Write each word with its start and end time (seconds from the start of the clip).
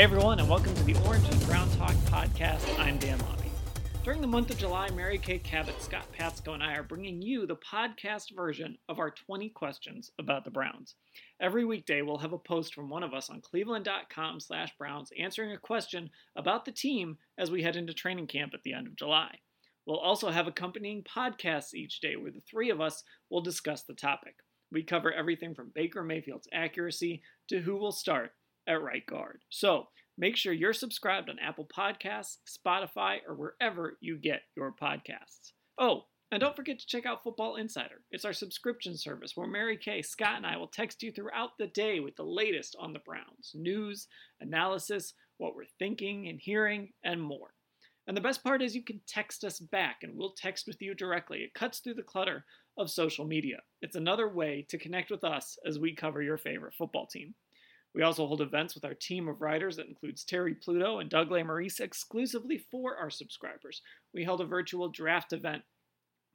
Hey 0.00 0.04
everyone, 0.04 0.38
and 0.38 0.48
welcome 0.48 0.72
to 0.76 0.82
the 0.84 0.96
Orange 1.04 1.28
and 1.28 1.46
Brown 1.46 1.70
Talk 1.72 1.92
podcast. 2.06 2.78
I'm 2.78 2.96
Dan 2.96 3.18
Labbe. 3.18 3.50
During 4.02 4.22
the 4.22 4.26
month 4.26 4.48
of 4.48 4.56
July, 4.56 4.88
Mary 4.88 5.18
Kay 5.18 5.38
Cabot, 5.38 5.74
Scott 5.82 6.06
Patsko, 6.18 6.54
and 6.54 6.62
I 6.62 6.72
are 6.72 6.82
bringing 6.82 7.20
you 7.20 7.46
the 7.46 7.56
podcast 7.56 8.34
version 8.34 8.78
of 8.88 8.98
our 8.98 9.10
20 9.10 9.50
questions 9.50 10.10
about 10.18 10.46
the 10.46 10.50
Browns. 10.50 10.94
Every 11.38 11.66
weekday, 11.66 12.00
we'll 12.00 12.16
have 12.16 12.32
a 12.32 12.38
post 12.38 12.72
from 12.72 12.88
one 12.88 13.02
of 13.02 13.12
us 13.12 13.28
on 13.28 13.42
cleveland.com/browns 13.42 15.12
answering 15.18 15.52
a 15.52 15.58
question 15.58 16.08
about 16.34 16.64
the 16.64 16.72
team 16.72 17.18
as 17.36 17.50
we 17.50 17.62
head 17.62 17.76
into 17.76 17.92
training 17.92 18.26
camp 18.26 18.54
at 18.54 18.62
the 18.62 18.72
end 18.72 18.86
of 18.86 18.96
July. 18.96 19.38
We'll 19.84 19.98
also 19.98 20.30
have 20.30 20.46
accompanying 20.46 21.04
podcasts 21.04 21.74
each 21.74 22.00
day 22.00 22.16
where 22.16 22.32
the 22.32 22.40
three 22.40 22.70
of 22.70 22.80
us 22.80 23.04
will 23.28 23.42
discuss 23.42 23.82
the 23.82 23.92
topic. 23.92 24.36
We 24.72 24.82
cover 24.82 25.12
everything 25.12 25.54
from 25.54 25.72
Baker 25.74 26.02
Mayfield's 26.02 26.48
accuracy 26.54 27.20
to 27.48 27.60
who 27.60 27.76
will 27.76 27.92
start 27.92 28.32
at 28.66 28.82
right 28.82 29.04
guard. 29.06 29.42
So 29.48 29.88
make 30.18 30.36
sure 30.36 30.52
you're 30.52 30.72
subscribed 30.72 31.30
on 31.30 31.38
Apple 31.38 31.66
Podcasts, 31.76 32.36
Spotify, 32.48 33.18
or 33.26 33.34
wherever 33.34 33.96
you 34.00 34.16
get 34.18 34.42
your 34.56 34.72
podcasts. 34.72 35.52
Oh, 35.78 36.04
and 36.32 36.40
don't 36.40 36.54
forget 36.54 36.78
to 36.78 36.86
check 36.86 37.06
out 37.06 37.24
Football 37.24 37.56
Insider. 37.56 38.02
It's 38.12 38.24
our 38.24 38.32
subscription 38.32 38.96
service 38.96 39.32
where 39.34 39.48
Mary 39.48 39.76
Kay, 39.76 40.00
Scott, 40.02 40.36
and 40.36 40.46
I 40.46 40.56
will 40.56 40.68
text 40.68 41.02
you 41.02 41.10
throughout 41.10 41.58
the 41.58 41.66
day 41.66 41.98
with 41.98 42.14
the 42.14 42.22
latest 42.22 42.76
on 42.78 42.92
the 42.92 43.00
Browns 43.00 43.52
news, 43.54 44.06
analysis, 44.40 45.14
what 45.38 45.56
we're 45.56 45.64
thinking 45.78 46.28
and 46.28 46.38
hearing, 46.40 46.92
and 47.02 47.20
more. 47.20 47.54
And 48.06 48.16
the 48.16 48.20
best 48.20 48.44
part 48.44 48.62
is 48.62 48.74
you 48.74 48.84
can 48.84 49.00
text 49.06 49.44
us 49.44 49.58
back 49.58 49.98
and 50.02 50.16
we'll 50.16 50.32
text 50.32 50.66
with 50.66 50.80
you 50.80 50.94
directly. 50.94 51.38
It 51.38 51.54
cuts 51.54 51.78
through 51.78 51.94
the 51.94 52.02
clutter 52.02 52.44
of 52.76 52.90
social 52.90 53.24
media. 53.24 53.58
It's 53.82 53.96
another 53.96 54.28
way 54.28 54.66
to 54.68 54.78
connect 54.78 55.10
with 55.10 55.24
us 55.24 55.58
as 55.66 55.78
we 55.78 55.94
cover 55.94 56.22
your 56.22 56.38
favorite 56.38 56.74
football 56.74 57.06
team. 57.06 57.34
We 57.94 58.02
also 58.02 58.26
hold 58.26 58.40
events 58.40 58.74
with 58.74 58.84
our 58.84 58.94
team 58.94 59.28
of 59.28 59.40
writers 59.40 59.76
that 59.76 59.88
includes 59.88 60.24
Terry 60.24 60.54
Pluto 60.54 61.00
and 61.00 61.10
Doug 61.10 61.30
Lesmerises 61.30 61.80
exclusively 61.80 62.58
for 62.70 62.96
our 62.96 63.10
subscribers. 63.10 63.82
We 64.14 64.24
held 64.24 64.40
a 64.40 64.46
virtual 64.46 64.88
draft 64.88 65.32
event 65.32 65.62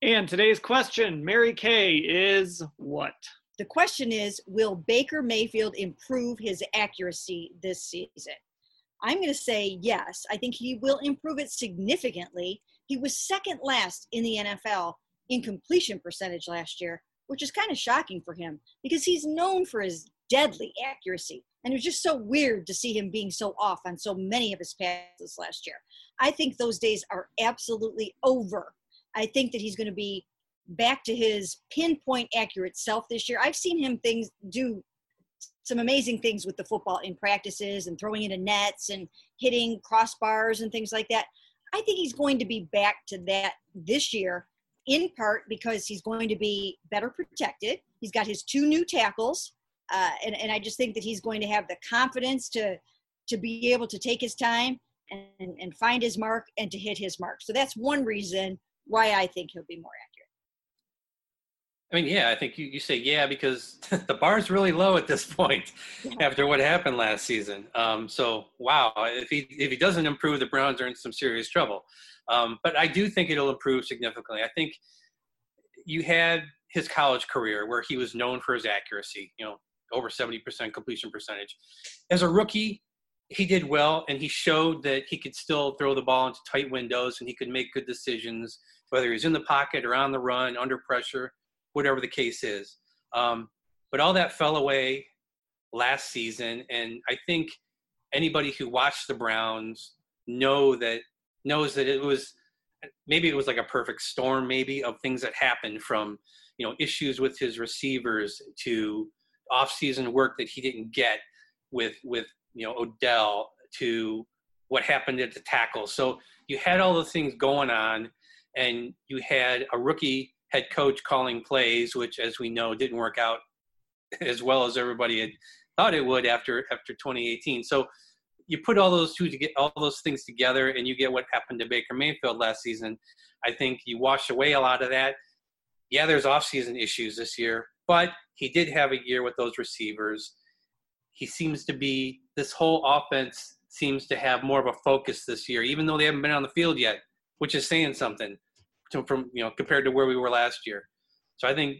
And 0.00 0.26
today's 0.26 0.58
question, 0.58 1.22
Mary 1.22 1.52
Kay, 1.52 1.96
is 1.96 2.62
what? 2.76 3.12
The 3.58 3.66
question 3.66 4.10
is 4.10 4.40
Will 4.46 4.74
Baker 4.74 5.22
Mayfield 5.22 5.74
improve 5.76 6.38
his 6.40 6.64
accuracy 6.74 7.52
this 7.62 7.84
season? 7.84 8.32
I'm 9.02 9.18
going 9.18 9.28
to 9.28 9.34
say 9.34 9.78
yes. 9.82 10.24
I 10.30 10.38
think 10.38 10.54
he 10.54 10.78
will 10.80 10.98
improve 11.02 11.38
it 11.38 11.50
significantly. 11.50 12.62
He 12.86 12.96
was 12.96 13.18
second 13.18 13.60
last 13.62 14.08
in 14.12 14.22
the 14.22 14.38
NFL 14.38 14.94
in 15.28 15.42
completion 15.42 16.00
percentage 16.00 16.48
last 16.48 16.80
year, 16.80 17.02
which 17.26 17.42
is 17.42 17.50
kind 17.50 17.70
of 17.70 17.78
shocking 17.78 18.22
for 18.24 18.32
him 18.32 18.60
because 18.82 19.04
he's 19.04 19.26
known 19.26 19.66
for 19.66 19.82
his 19.82 20.08
deadly 20.30 20.72
accuracy. 20.88 21.44
And 21.64 21.72
it 21.72 21.76
was 21.76 21.84
just 21.84 22.02
so 22.02 22.16
weird 22.16 22.66
to 22.66 22.74
see 22.74 22.96
him 22.96 23.10
being 23.10 23.30
so 23.30 23.54
off 23.58 23.80
on 23.86 23.96
so 23.96 24.14
many 24.14 24.52
of 24.52 24.58
his 24.58 24.74
passes 24.74 25.36
last 25.38 25.66
year. 25.66 25.76
I 26.20 26.30
think 26.30 26.56
those 26.56 26.78
days 26.78 27.04
are 27.10 27.28
absolutely 27.40 28.14
over. 28.24 28.74
I 29.14 29.26
think 29.26 29.52
that 29.52 29.60
he's 29.60 29.76
going 29.76 29.86
to 29.86 29.92
be 29.92 30.26
back 30.68 31.04
to 31.04 31.14
his 31.14 31.58
pinpoint 31.70 32.28
accurate 32.36 32.76
self 32.76 33.08
this 33.08 33.28
year. 33.28 33.38
I've 33.42 33.56
seen 33.56 33.78
him 33.78 33.98
things 33.98 34.30
do 34.48 34.82
some 35.64 35.78
amazing 35.78 36.18
things 36.18 36.44
with 36.44 36.56
the 36.56 36.64
football 36.64 36.98
in 36.98 37.14
practices 37.16 37.86
and 37.86 37.98
throwing 37.98 38.22
into 38.22 38.36
nets 38.36 38.88
and 38.90 39.08
hitting 39.38 39.80
crossbars 39.80 40.60
and 40.60 40.72
things 40.72 40.92
like 40.92 41.08
that. 41.08 41.26
I 41.72 41.80
think 41.82 41.98
he's 41.98 42.12
going 42.12 42.38
to 42.38 42.44
be 42.44 42.68
back 42.72 42.96
to 43.08 43.18
that 43.26 43.54
this 43.74 44.12
year, 44.12 44.46
in 44.86 45.08
part 45.16 45.42
because 45.48 45.86
he's 45.86 46.02
going 46.02 46.28
to 46.28 46.36
be 46.36 46.78
better 46.90 47.10
protected. 47.10 47.78
He's 48.00 48.10
got 48.10 48.26
his 48.26 48.42
two 48.42 48.66
new 48.66 48.84
tackles, 48.84 49.52
uh, 49.92 50.10
and, 50.24 50.34
and 50.40 50.50
I 50.50 50.58
just 50.58 50.76
think 50.76 50.94
that 50.94 51.04
he's 51.04 51.20
going 51.20 51.40
to 51.42 51.46
have 51.46 51.68
the 51.68 51.76
confidence 51.88 52.48
to 52.50 52.76
to 53.28 53.36
be 53.36 53.72
able 53.72 53.86
to 53.86 53.98
take 53.98 54.20
his 54.20 54.34
time 54.34 54.78
and, 55.10 55.56
and 55.60 55.74
find 55.76 56.02
his 56.02 56.18
mark 56.18 56.46
and 56.58 56.70
to 56.70 56.78
hit 56.78 56.98
his 56.98 57.20
mark. 57.20 57.40
So 57.40 57.52
that's 57.52 57.76
one 57.76 58.04
reason 58.04 58.58
why 58.86 59.12
I 59.12 59.26
think 59.28 59.50
he'll 59.52 59.64
be 59.68 59.76
more 59.76 59.92
accurate. 60.04 60.28
I 61.92 61.96
mean, 61.96 62.06
yeah, 62.06 62.30
I 62.30 62.34
think 62.34 62.56
you, 62.56 62.66
you 62.66 62.80
say 62.80 62.96
yeah 62.96 63.26
because 63.26 63.78
the 64.08 64.14
bar's 64.14 64.50
really 64.50 64.72
low 64.72 64.96
at 64.96 65.06
this 65.06 65.24
point 65.24 65.72
after 66.20 66.46
what 66.46 66.58
happened 66.58 66.96
last 66.96 67.24
season. 67.24 67.66
Um, 67.74 68.08
so 68.08 68.46
wow, 68.58 68.92
if 68.96 69.28
he 69.28 69.46
if 69.50 69.70
he 69.70 69.76
doesn't 69.76 70.06
improve, 70.06 70.40
the 70.40 70.46
Browns 70.46 70.80
are 70.80 70.86
in 70.86 70.96
some 70.96 71.12
serious 71.12 71.48
trouble. 71.48 71.84
Um, 72.28 72.58
but 72.64 72.78
I 72.78 72.86
do 72.86 73.08
think 73.08 73.30
it'll 73.30 73.50
improve 73.50 73.84
significantly. 73.84 74.42
I 74.42 74.48
think 74.54 74.74
you 75.84 76.02
had 76.02 76.44
his 76.70 76.88
college 76.88 77.28
career 77.28 77.68
where 77.68 77.82
he 77.86 77.96
was 77.96 78.14
known 78.14 78.40
for 78.40 78.54
his 78.54 78.64
accuracy, 78.64 79.32
you 79.38 79.44
know, 79.44 79.56
over 79.92 80.08
70% 80.08 80.72
completion 80.72 81.10
percentage. 81.10 81.56
As 82.10 82.22
a 82.22 82.28
rookie, 82.28 82.82
he 83.28 83.46
did 83.46 83.64
well 83.64 84.04
and 84.08 84.18
he 84.18 84.28
showed 84.28 84.82
that 84.82 85.04
he 85.08 85.16
could 85.16 85.34
still 85.34 85.72
throw 85.72 85.94
the 85.94 86.02
ball 86.02 86.28
into 86.28 86.40
tight 86.50 86.70
windows 86.70 87.18
and 87.20 87.28
he 87.28 87.34
could 87.34 87.48
make 87.48 87.72
good 87.72 87.86
decisions, 87.86 88.58
whether 88.90 89.12
he's 89.12 89.24
in 89.24 89.32
the 89.32 89.40
pocket 89.40 89.84
or 89.84 89.94
on 89.94 90.12
the 90.12 90.18
run, 90.18 90.56
under 90.56 90.78
pressure, 90.78 91.32
whatever 91.72 92.00
the 92.00 92.08
case 92.08 92.44
is. 92.44 92.78
Um, 93.14 93.48
but 93.90 94.00
all 94.00 94.12
that 94.14 94.32
fell 94.32 94.56
away 94.56 95.06
last 95.72 96.10
season. 96.10 96.64
And 96.70 97.00
I 97.08 97.16
think 97.26 97.48
anybody 98.12 98.52
who 98.52 98.68
watched 98.68 99.08
the 99.08 99.14
Browns 99.14 99.92
know 100.26 100.76
that 100.76 101.00
knows 101.44 101.74
that 101.74 101.88
it 101.88 102.02
was 102.02 102.34
maybe 103.06 103.28
it 103.28 103.36
was 103.36 103.46
like 103.46 103.56
a 103.56 103.64
perfect 103.64 104.02
storm 104.02 104.46
maybe 104.46 104.82
of 104.82 105.00
things 105.00 105.22
that 105.22 105.34
happened 105.34 105.82
from 105.82 106.18
you 106.58 106.66
know 106.66 106.74
issues 106.78 107.20
with 107.20 107.38
his 107.38 107.58
receivers 107.58 108.40
to 108.62 109.08
off-season 109.50 110.12
work 110.12 110.34
that 110.38 110.48
he 110.48 110.60
didn't 110.60 110.92
get 110.92 111.18
with 111.70 111.94
with 112.04 112.26
you 112.54 112.66
know 112.66 112.74
Odell 112.76 113.50
to 113.78 114.26
what 114.68 114.82
happened 114.82 115.20
at 115.20 115.34
the 115.34 115.40
tackle. 115.40 115.86
So 115.86 116.18
you 116.48 116.58
had 116.58 116.80
all 116.80 116.94
the 116.94 117.04
things 117.04 117.34
going 117.38 117.70
on, 117.70 118.10
and 118.56 118.94
you 119.08 119.20
had 119.26 119.66
a 119.72 119.78
rookie 119.78 120.34
head 120.48 120.66
coach 120.70 121.02
calling 121.04 121.42
plays, 121.42 121.94
which, 121.94 122.18
as 122.18 122.38
we 122.38 122.50
know, 122.50 122.74
didn't 122.74 122.96
work 122.96 123.18
out 123.18 123.40
as 124.20 124.42
well 124.42 124.64
as 124.64 124.76
everybody 124.76 125.20
had 125.20 125.30
thought 125.76 125.94
it 125.94 126.04
would 126.04 126.26
after 126.26 126.64
after 126.72 126.92
2018. 126.94 127.64
So 127.64 127.86
you 128.46 128.58
put 128.64 128.78
all 128.78 128.90
those 128.90 129.14
two 129.14 129.28
to 129.28 129.36
get 129.36 129.52
all 129.56 129.72
those 129.78 130.00
things 130.00 130.24
together, 130.24 130.70
and 130.70 130.86
you 130.86 130.96
get 130.96 131.12
what 131.12 131.24
happened 131.32 131.60
to 131.60 131.66
Baker 131.66 131.94
Mayfield 131.94 132.38
last 132.38 132.62
season. 132.62 132.98
I 133.44 133.52
think 133.52 133.80
you 133.84 133.98
wash 133.98 134.30
away 134.30 134.52
a 134.52 134.60
lot 134.60 134.82
of 134.82 134.90
that. 134.90 135.16
Yeah, 135.90 136.06
there's 136.06 136.24
offseason 136.24 136.80
issues 136.80 137.16
this 137.16 137.38
year, 137.38 137.66
but 137.86 138.10
he 138.34 138.48
did 138.48 138.68
have 138.68 138.92
a 138.92 139.06
year 139.06 139.22
with 139.22 139.34
those 139.36 139.58
receivers. 139.58 140.34
He 141.12 141.26
seems 141.26 141.64
to 141.66 141.72
be 141.72 142.20
this 142.36 142.52
whole 142.52 142.84
offense 142.84 143.58
seems 143.68 144.06
to 144.06 144.16
have 144.16 144.42
more 144.42 144.60
of 144.60 144.66
a 144.66 144.78
focus 144.84 145.24
this 145.24 145.48
year, 145.48 145.62
even 145.62 145.86
though 145.86 145.96
they 145.96 146.04
haven't 146.04 146.22
been 146.22 146.30
on 146.30 146.42
the 146.42 146.48
field 146.50 146.78
yet, 146.78 147.00
which 147.38 147.54
is 147.54 147.66
saying 147.66 147.94
something 147.94 148.36
to, 148.90 149.02
from 149.04 149.30
you 149.32 149.42
know 149.42 149.50
compared 149.50 149.84
to 149.84 149.90
where 149.90 150.06
we 150.06 150.16
were 150.16 150.30
last 150.30 150.60
year. 150.66 150.88
So 151.38 151.48
I 151.48 151.54
think 151.54 151.78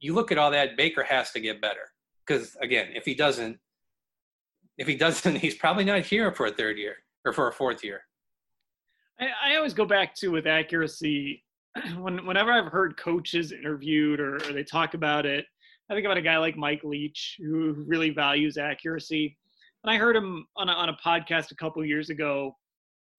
you 0.00 0.14
look 0.14 0.32
at 0.32 0.38
all 0.38 0.50
that, 0.50 0.76
Baker 0.76 1.02
has 1.02 1.30
to 1.32 1.40
get 1.40 1.60
better 1.60 1.90
because 2.26 2.56
again, 2.60 2.88
if 2.94 3.04
he 3.04 3.14
doesn't, 3.14 3.58
if 4.78 4.86
he 4.86 4.96
doesn't, 5.06 5.36
he's 5.36 5.54
probably 5.54 5.84
not 5.84 6.02
here 6.02 6.32
for 6.32 6.46
a 6.46 6.52
third 6.52 6.78
year 6.78 6.96
or 7.24 7.32
for 7.32 7.48
a 7.48 7.52
fourth 7.52 7.84
year. 7.84 8.02
I, 9.20 9.52
I 9.52 9.56
always 9.56 9.74
go 9.74 9.84
back 9.84 10.14
to 10.16 10.28
with 10.28 10.46
accuracy. 10.46 11.42
When, 11.98 12.24
whenever 12.24 12.52
I've 12.52 12.70
heard 12.70 12.96
coaches 12.96 13.50
interviewed 13.50 14.20
or, 14.20 14.36
or 14.36 14.52
they 14.52 14.62
talk 14.62 14.94
about 14.94 15.26
it, 15.26 15.44
I 15.90 15.94
think 15.94 16.06
about 16.06 16.16
a 16.16 16.22
guy 16.22 16.38
like 16.38 16.56
Mike 16.56 16.82
Leach 16.82 17.36
who 17.38 17.84
really 17.86 18.10
values 18.10 18.56
accuracy. 18.56 19.36
And 19.82 19.92
I 19.92 19.98
heard 19.98 20.16
him 20.16 20.46
on 20.56 20.68
a, 20.68 20.72
on 20.72 20.88
a 20.88 20.96
podcast 21.04 21.50
a 21.50 21.56
couple 21.56 21.84
years 21.84 22.10
ago. 22.10 22.56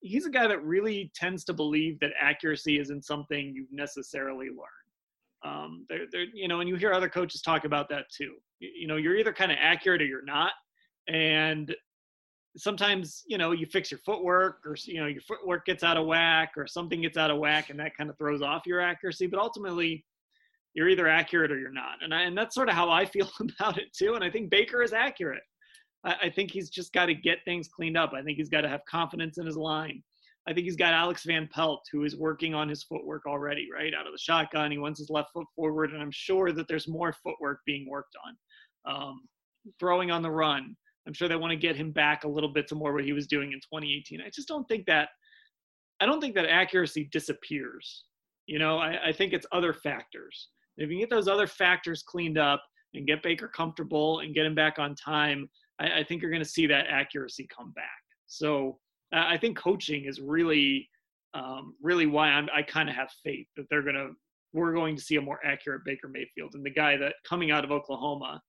He's 0.00 0.26
a 0.26 0.30
guy 0.30 0.46
that 0.48 0.64
really 0.64 1.12
tends 1.14 1.44
to 1.44 1.52
believe 1.52 2.00
that 2.00 2.10
accuracy 2.20 2.78
isn't 2.78 3.04
something 3.04 3.52
you 3.54 3.66
necessarily 3.70 4.48
learn. 4.48 5.44
Um, 5.44 5.86
they're, 5.88 6.06
they're, 6.10 6.26
you 6.34 6.48
know, 6.48 6.60
and 6.60 6.68
you 6.68 6.74
hear 6.74 6.92
other 6.92 7.08
coaches 7.08 7.40
talk 7.40 7.64
about 7.64 7.88
that 7.90 8.06
too. 8.10 8.34
You, 8.58 8.70
you 8.80 8.88
know, 8.88 8.96
you're 8.96 9.16
either 9.16 9.32
kind 9.32 9.52
of 9.52 9.58
accurate 9.60 10.02
or 10.02 10.06
you're 10.06 10.24
not. 10.24 10.52
And 11.08 11.74
sometimes 12.56 13.22
you 13.26 13.38
know 13.38 13.52
you 13.52 13.66
fix 13.66 13.90
your 13.90 14.00
footwork 14.00 14.60
or 14.64 14.76
you 14.84 15.00
know 15.00 15.06
your 15.06 15.20
footwork 15.22 15.66
gets 15.66 15.84
out 15.84 15.96
of 15.96 16.06
whack 16.06 16.52
or 16.56 16.66
something 16.66 17.02
gets 17.02 17.18
out 17.18 17.30
of 17.30 17.38
whack 17.38 17.70
and 17.70 17.78
that 17.78 17.96
kind 17.96 18.08
of 18.08 18.16
throws 18.16 18.42
off 18.42 18.62
your 18.66 18.80
accuracy 18.80 19.26
but 19.26 19.38
ultimately 19.38 20.04
you're 20.76 20.88
either 20.88 21.08
accurate 21.08 21.50
or 21.50 21.58
you're 21.58 21.72
not 21.72 21.96
and, 22.02 22.14
I, 22.14 22.22
and 22.22 22.38
that's 22.38 22.54
sort 22.54 22.68
of 22.68 22.74
how 22.74 22.90
i 22.90 23.04
feel 23.04 23.28
about 23.40 23.78
it 23.78 23.92
too 23.96 24.14
and 24.14 24.22
i 24.22 24.30
think 24.30 24.50
baker 24.50 24.82
is 24.82 24.92
accurate 24.92 25.42
I, 26.04 26.14
I 26.24 26.30
think 26.30 26.52
he's 26.52 26.70
just 26.70 26.92
got 26.92 27.06
to 27.06 27.14
get 27.14 27.38
things 27.44 27.68
cleaned 27.68 27.96
up 27.96 28.12
i 28.14 28.22
think 28.22 28.36
he's 28.36 28.48
got 28.48 28.60
to 28.60 28.68
have 28.68 28.84
confidence 28.88 29.38
in 29.38 29.46
his 29.46 29.56
line 29.56 30.02
i 30.48 30.52
think 30.52 30.64
he's 30.64 30.76
got 30.76 30.94
alex 30.94 31.24
van 31.24 31.48
pelt 31.52 31.82
who 31.90 32.04
is 32.04 32.16
working 32.16 32.54
on 32.54 32.68
his 32.68 32.84
footwork 32.84 33.26
already 33.26 33.68
right 33.72 33.94
out 33.94 34.06
of 34.06 34.12
the 34.12 34.18
shotgun 34.18 34.70
he 34.70 34.78
wants 34.78 35.00
his 35.00 35.10
left 35.10 35.30
foot 35.32 35.46
forward 35.56 35.92
and 35.92 36.02
i'm 36.02 36.12
sure 36.12 36.52
that 36.52 36.68
there's 36.68 36.86
more 36.86 37.12
footwork 37.24 37.60
being 37.66 37.88
worked 37.88 38.14
on 38.24 38.36
um, 38.94 39.20
throwing 39.80 40.12
on 40.12 40.22
the 40.22 40.30
run 40.30 40.76
I'm 41.06 41.12
sure 41.12 41.28
they 41.28 41.36
want 41.36 41.52
to 41.52 41.56
get 41.56 41.76
him 41.76 41.92
back 41.92 42.24
a 42.24 42.28
little 42.28 42.52
bit 42.52 42.66
to 42.68 42.74
more 42.74 42.92
what 42.92 43.04
he 43.04 43.12
was 43.12 43.26
doing 43.26 43.52
in 43.52 43.60
2018. 43.60 44.20
I 44.20 44.30
just 44.30 44.48
don't 44.48 44.66
think 44.66 44.86
that 44.86 45.10
I 46.00 46.06
don't 46.06 46.20
think 46.20 46.34
that 46.34 46.46
accuracy 46.46 47.08
disappears. 47.10 48.04
You 48.46 48.58
know, 48.58 48.78
I, 48.78 49.08
I 49.08 49.12
think 49.12 49.32
it's 49.32 49.46
other 49.52 49.72
factors. 49.72 50.48
If 50.76 50.90
you 50.90 50.98
get 50.98 51.10
those 51.10 51.28
other 51.28 51.46
factors 51.46 52.02
cleaned 52.02 52.38
up 52.38 52.62
and 52.94 53.06
get 53.06 53.22
Baker 53.22 53.48
comfortable 53.48 54.20
and 54.20 54.34
get 54.34 54.46
him 54.46 54.54
back 54.54 54.78
on 54.78 54.94
time, 54.94 55.48
I, 55.80 56.00
I 56.00 56.04
think 56.04 56.22
you're 56.22 56.30
going 56.30 56.42
to 56.42 56.48
see 56.48 56.66
that 56.66 56.86
accuracy 56.88 57.48
come 57.54 57.72
back. 57.72 57.84
So 58.26 58.78
I 59.12 59.36
think 59.36 59.56
coaching 59.56 60.04
is 60.04 60.20
really, 60.20 60.88
um, 61.34 61.74
really 61.80 62.06
why 62.06 62.28
I'm, 62.28 62.48
I 62.54 62.62
kind 62.62 62.88
of 62.88 62.94
have 62.96 63.10
faith 63.24 63.46
that 63.56 63.66
they're 63.70 63.82
going 63.82 63.94
to, 63.94 64.10
we're 64.52 64.72
going 64.72 64.96
to 64.96 65.02
see 65.02 65.16
a 65.16 65.20
more 65.20 65.38
accurate 65.44 65.82
Baker 65.84 66.08
Mayfield 66.08 66.54
and 66.54 66.64
the 66.64 66.70
guy 66.70 66.96
that 66.96 67.14
coming 67.28 67.50
out 67.50 67.64
of 67.64 67.70
Oklahoma 67.70 68.40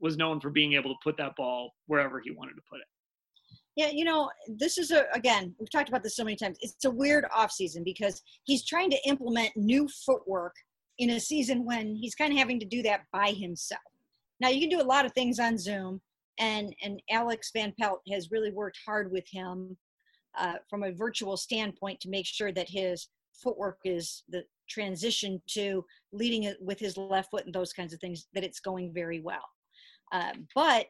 was 0.00 0.16
known 0.16 0.40
for 0.40 0.50
being 0.50 0.72
able 0.72 0.90
to 0.90 0.96
put 1.04 1.16
that 1.18 1.36
ball 1.36 1.72
wherever 1.86 2.20
he 2.20 2.32
wanted 2.32 2.54
to 2.54 2.62
put 2.68 2.80
it. 2.80 2.86
Yeah, 3.76 3.90
you 3.90 4.04
know, 4.04 4.28
this 4.48 4.76
is 4.76 4.90
a 4.90 5.04
again, 5.14 5.54
we've 5.58 5.70
talked 5.70 5.88
about 5.88 6.02
this 6.02 6.16
so 6.16 6.24
many 6.24 6.36
times. 6.36 6.58
It's 6.60 6.84
a 6.84 6.90
weird 6.90 7.24
offseason 7.34 7.84
because 7.84 8.20
he's 8.44 8.66
trying 8.66 8.90
to 8.90 8.98
implement 9.06 9.56
new 9.56 9.88
footwork 10.04 10.54
in 10.98 11.10
a 11.10 11.20
season 11.20 11.64
when 11.64 11.94
he's 11.94 12.14
kind 12.14 12.32
of 12.32 12.38
having 12.38 12.60
to 12.60 12.66
do 12.66 12.82
that 12.82 13.02
by 13.12 13.30
himself. 13.30 13.80
Now 14.40 14.48
you 14.48 14.60
can 14.60 14.68
do 14.68 14.80
a 14.80 14.86
lot 14.86 15.06
of 15.06 15.12
things 15.12 15.38
on 15.38 15.58
Zoom, 15.58 16.00
and 16.38 16.74
and 16.82 17.00
Alex 17.10 17.50
Van 17.54 17.72
Pelt 17.78 18.00
has 18.10 18.30
really 18.30 18.50
worked 18.50 18.78
hard 18.84 19.10
with 19.10 19.24
him 19.30 19.76
uh, 20.36 20.54
from 20.68 20.82
a 20.82 20.92
virtual 20.92 21.36
standpoint 21.36 22.00
to 22.00 22.10
make 22.10 22.26
sure 22.26 22.52
that 22.52 22.68
his 22.68 23.08
footwork 23.34 23.78
is 23.84 24.24
the 24.28 24.44
transition 24.68 25.40
to 25.48 25.84
leading 26.12 26.44
it 26.44 26.56
with 26.60 26.78
his 26.78 26.96
left 26.96 27.30
foot 27.30 27.44
and 27.44 27.54
those 27.54 27.72
kinds 27.72 27.92
of 27.92 28.00
things 28.00 28.26
that 28.32 28.44
it's 28.44 28.60
going 28.60 28.92
very 28.92 29.20
well. 29.20 29.44
Uh, 30.12 30.32
but 30.54 30.86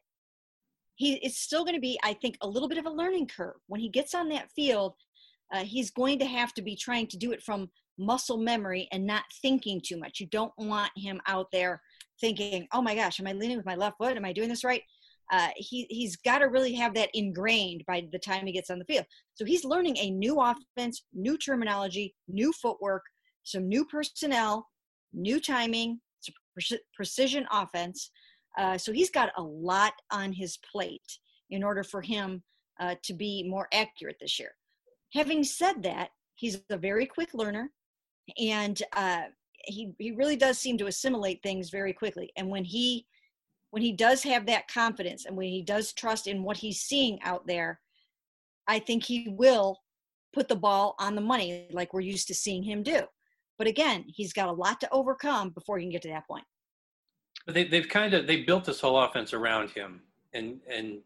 he 0.96 1.14
it's 1.14 1.38
still 1.38 1.64
going 1.64 1.74
to 1.74 1.80
be, 1.80 1.98
I 2.02 2.14
think, 2.14 2.36
a 2.40 2.48
little 2.48 2.68
bit 2.68 2.78
of 2.78 2.86
a 2.86 2.90
learning 2.90 3.28
curve. 3.28 3.56
When 3.66 3.80
he 3.80 3.88
gets 3.88 4.14
on 4.14 4.28
that 4.30 4.50
field, 4.50 4.94
uh, 5.52 5.64
he's 5.64 5.90
going 5.90 6.18
to 6.18 6.26
have 6.26 6.54
to 6.54 6.62
be 6.62 6.76
trying 6.76 7.06
to 7.08 7.16
do 7.16 7.32
it 7.32 7.42
from 7.42 7.70
muscle 7.98 8.38
memory 8.38 8.88
and 8.92 9.06
not 9.06 9.24
thinking 9.40 9.80
too 9.84 9.98
much. 9.98 10.20
You 10.20 10.26
don't 10.26 10.52
want 10.58 10.90
him 10.96 11.20
out 11.26 11.46
there 11.52 11.80
thinking, 12.20 12.66
"Oh 12.72 12.82
my 12.82 12.94
gosh, 12.94 13.20
am 13.20 13.26
I 13.26 13.32
leaning 13.32 13.56
with 13.56 13.66
my 13.66 13.74
left 13.74 13.98
foot? 13.98 14.16
Am 14.16 14.24
I 14.24 14.32
doing 14.32 14.48
this 14.48 14.64
right?" 14.64 14.82
Uh, 15.32 15.48
he 15.56 15.86
he's 15.88 16.16
got 16.16 16.38
to 16.38 16.46
really 16.46 16.74
have 16.74 16.94
that 16.94 17.10
ingrained 17.14 17.84
by 17.86 18.06
the 18.12 18.18
time 18.18 18.46
he 18.46 18.52
gets 18.52 18.70
on 18.70 18.78
the 18.78 18.84
field. 18.84 19.06
So 19.34 19.44
he's 19.44 19.64
learning 19.64 19.96
a 19.96 20.10
new 20.10 20.40
offense, 20.40 21.04
new 21.14 21.38
terminology, 21.38 22.14
new 22.28 22.52
footwork, 22.52 23.02
some 23.44 23.68
new 23.68 23.84
personnel, 23.84 24.68
new 25.12 25.40
timing, 25.40 26.00
precision 26.94 27.46
offense. 27.50 28.10
Uh, 28.58 28.76
so 28.76 28.92
he's 28.92 29.10
got 29.10 29.30
a 29.36 29.42
lot 29.42 29.94
on 30.10 30.32
his 30.32 30.58
plate 30.70 31.18
in 31.50 31.62
order 31.62 31.82
for 31.82 32.02
him 32.02 32.42
uh, 32.80 32.94
to 33.02 33.14
be 33.14 33.46
more 33.48 33.68
accurate 33.72 34.16
this 34.20 34.38
year. 34.38 34.50
Having 35.14 35.44
said 35.44 35.82
that, 35.82 36.10
he's 36.34 36.60
a 36.70 36.76
very 36.76 37.06
quick 37.06 37.32
learner, 37.34 37.70
and 38.38 38.82
uh, 38.94 39.22
he 39.64 39.94
he 39.98 40.12
really 40.12 40.36
does 40.36 40.58
seem 40.58 40.78
to 40.78 40.86
assimilate 40.86 41.42
things 41.42 41.70
very 41.70 41.92
quickly. 41.92 42.32
And 42.36 42.48
when 42.48 42.64
he 42.64 43.06
when 43.70 43.82
he 43.82 43.92
does 43.92 44.22
have 44.22 44.46
that 44.46 44.68
confidence 44.68 45.24
and 45.24 45.36
when 45.36 45.48
he 45.48 45.62
does 45.62 45.92
trust 45.92 46.26
in 46.26 46.42
what 46.42 46.58
he's 46.58 46.80
seeing 46.80 47.20
out 47.22 47.46
there, 47.46 47.80
I 48.68 48.78
think 48.78 49.04
he 49.04 49.28
will 49.30 49.80
put 50.32 50.48
the 50.48 50.56
ball 50.56 50.94
on 50.98 51.14
the 51.14 51.20
money 51.20 51.68
like 51.70 51.92
we're 51.92 52.00
used 52.00 52.28
to 52.28 52.34
seeing 52.34 52.62
him 52.62 52.82
do. 52.82 53.02
But 53.58 53.66
again, 53.66 54.04
he's 54.08 54.32
got 54.32 54.48
a 54.48 54.52
lot 54.52 54.80
to 54.80 54.90
overcome 54.90 55.50
before 55.50 55.78
he 55.78 55.84
can 55.84 55.92
get 55.92 56.02
to 56.02 56.08
that 56.08 56.26
point. 56.26 56.44
But 57.46 57.54
they, 57.54 57.64
they've 57.64 57.88
kind 57.88 58.14
of 58.14 58.26
they 58.26 58.42
built 58.42 58.64
this 58.64 58.80
whole 58.80 59.00
offense 59.00 59.32
around 59.32 59.70
him, 59.70 60.02
and 60.32 60.60
and 60.70 60.98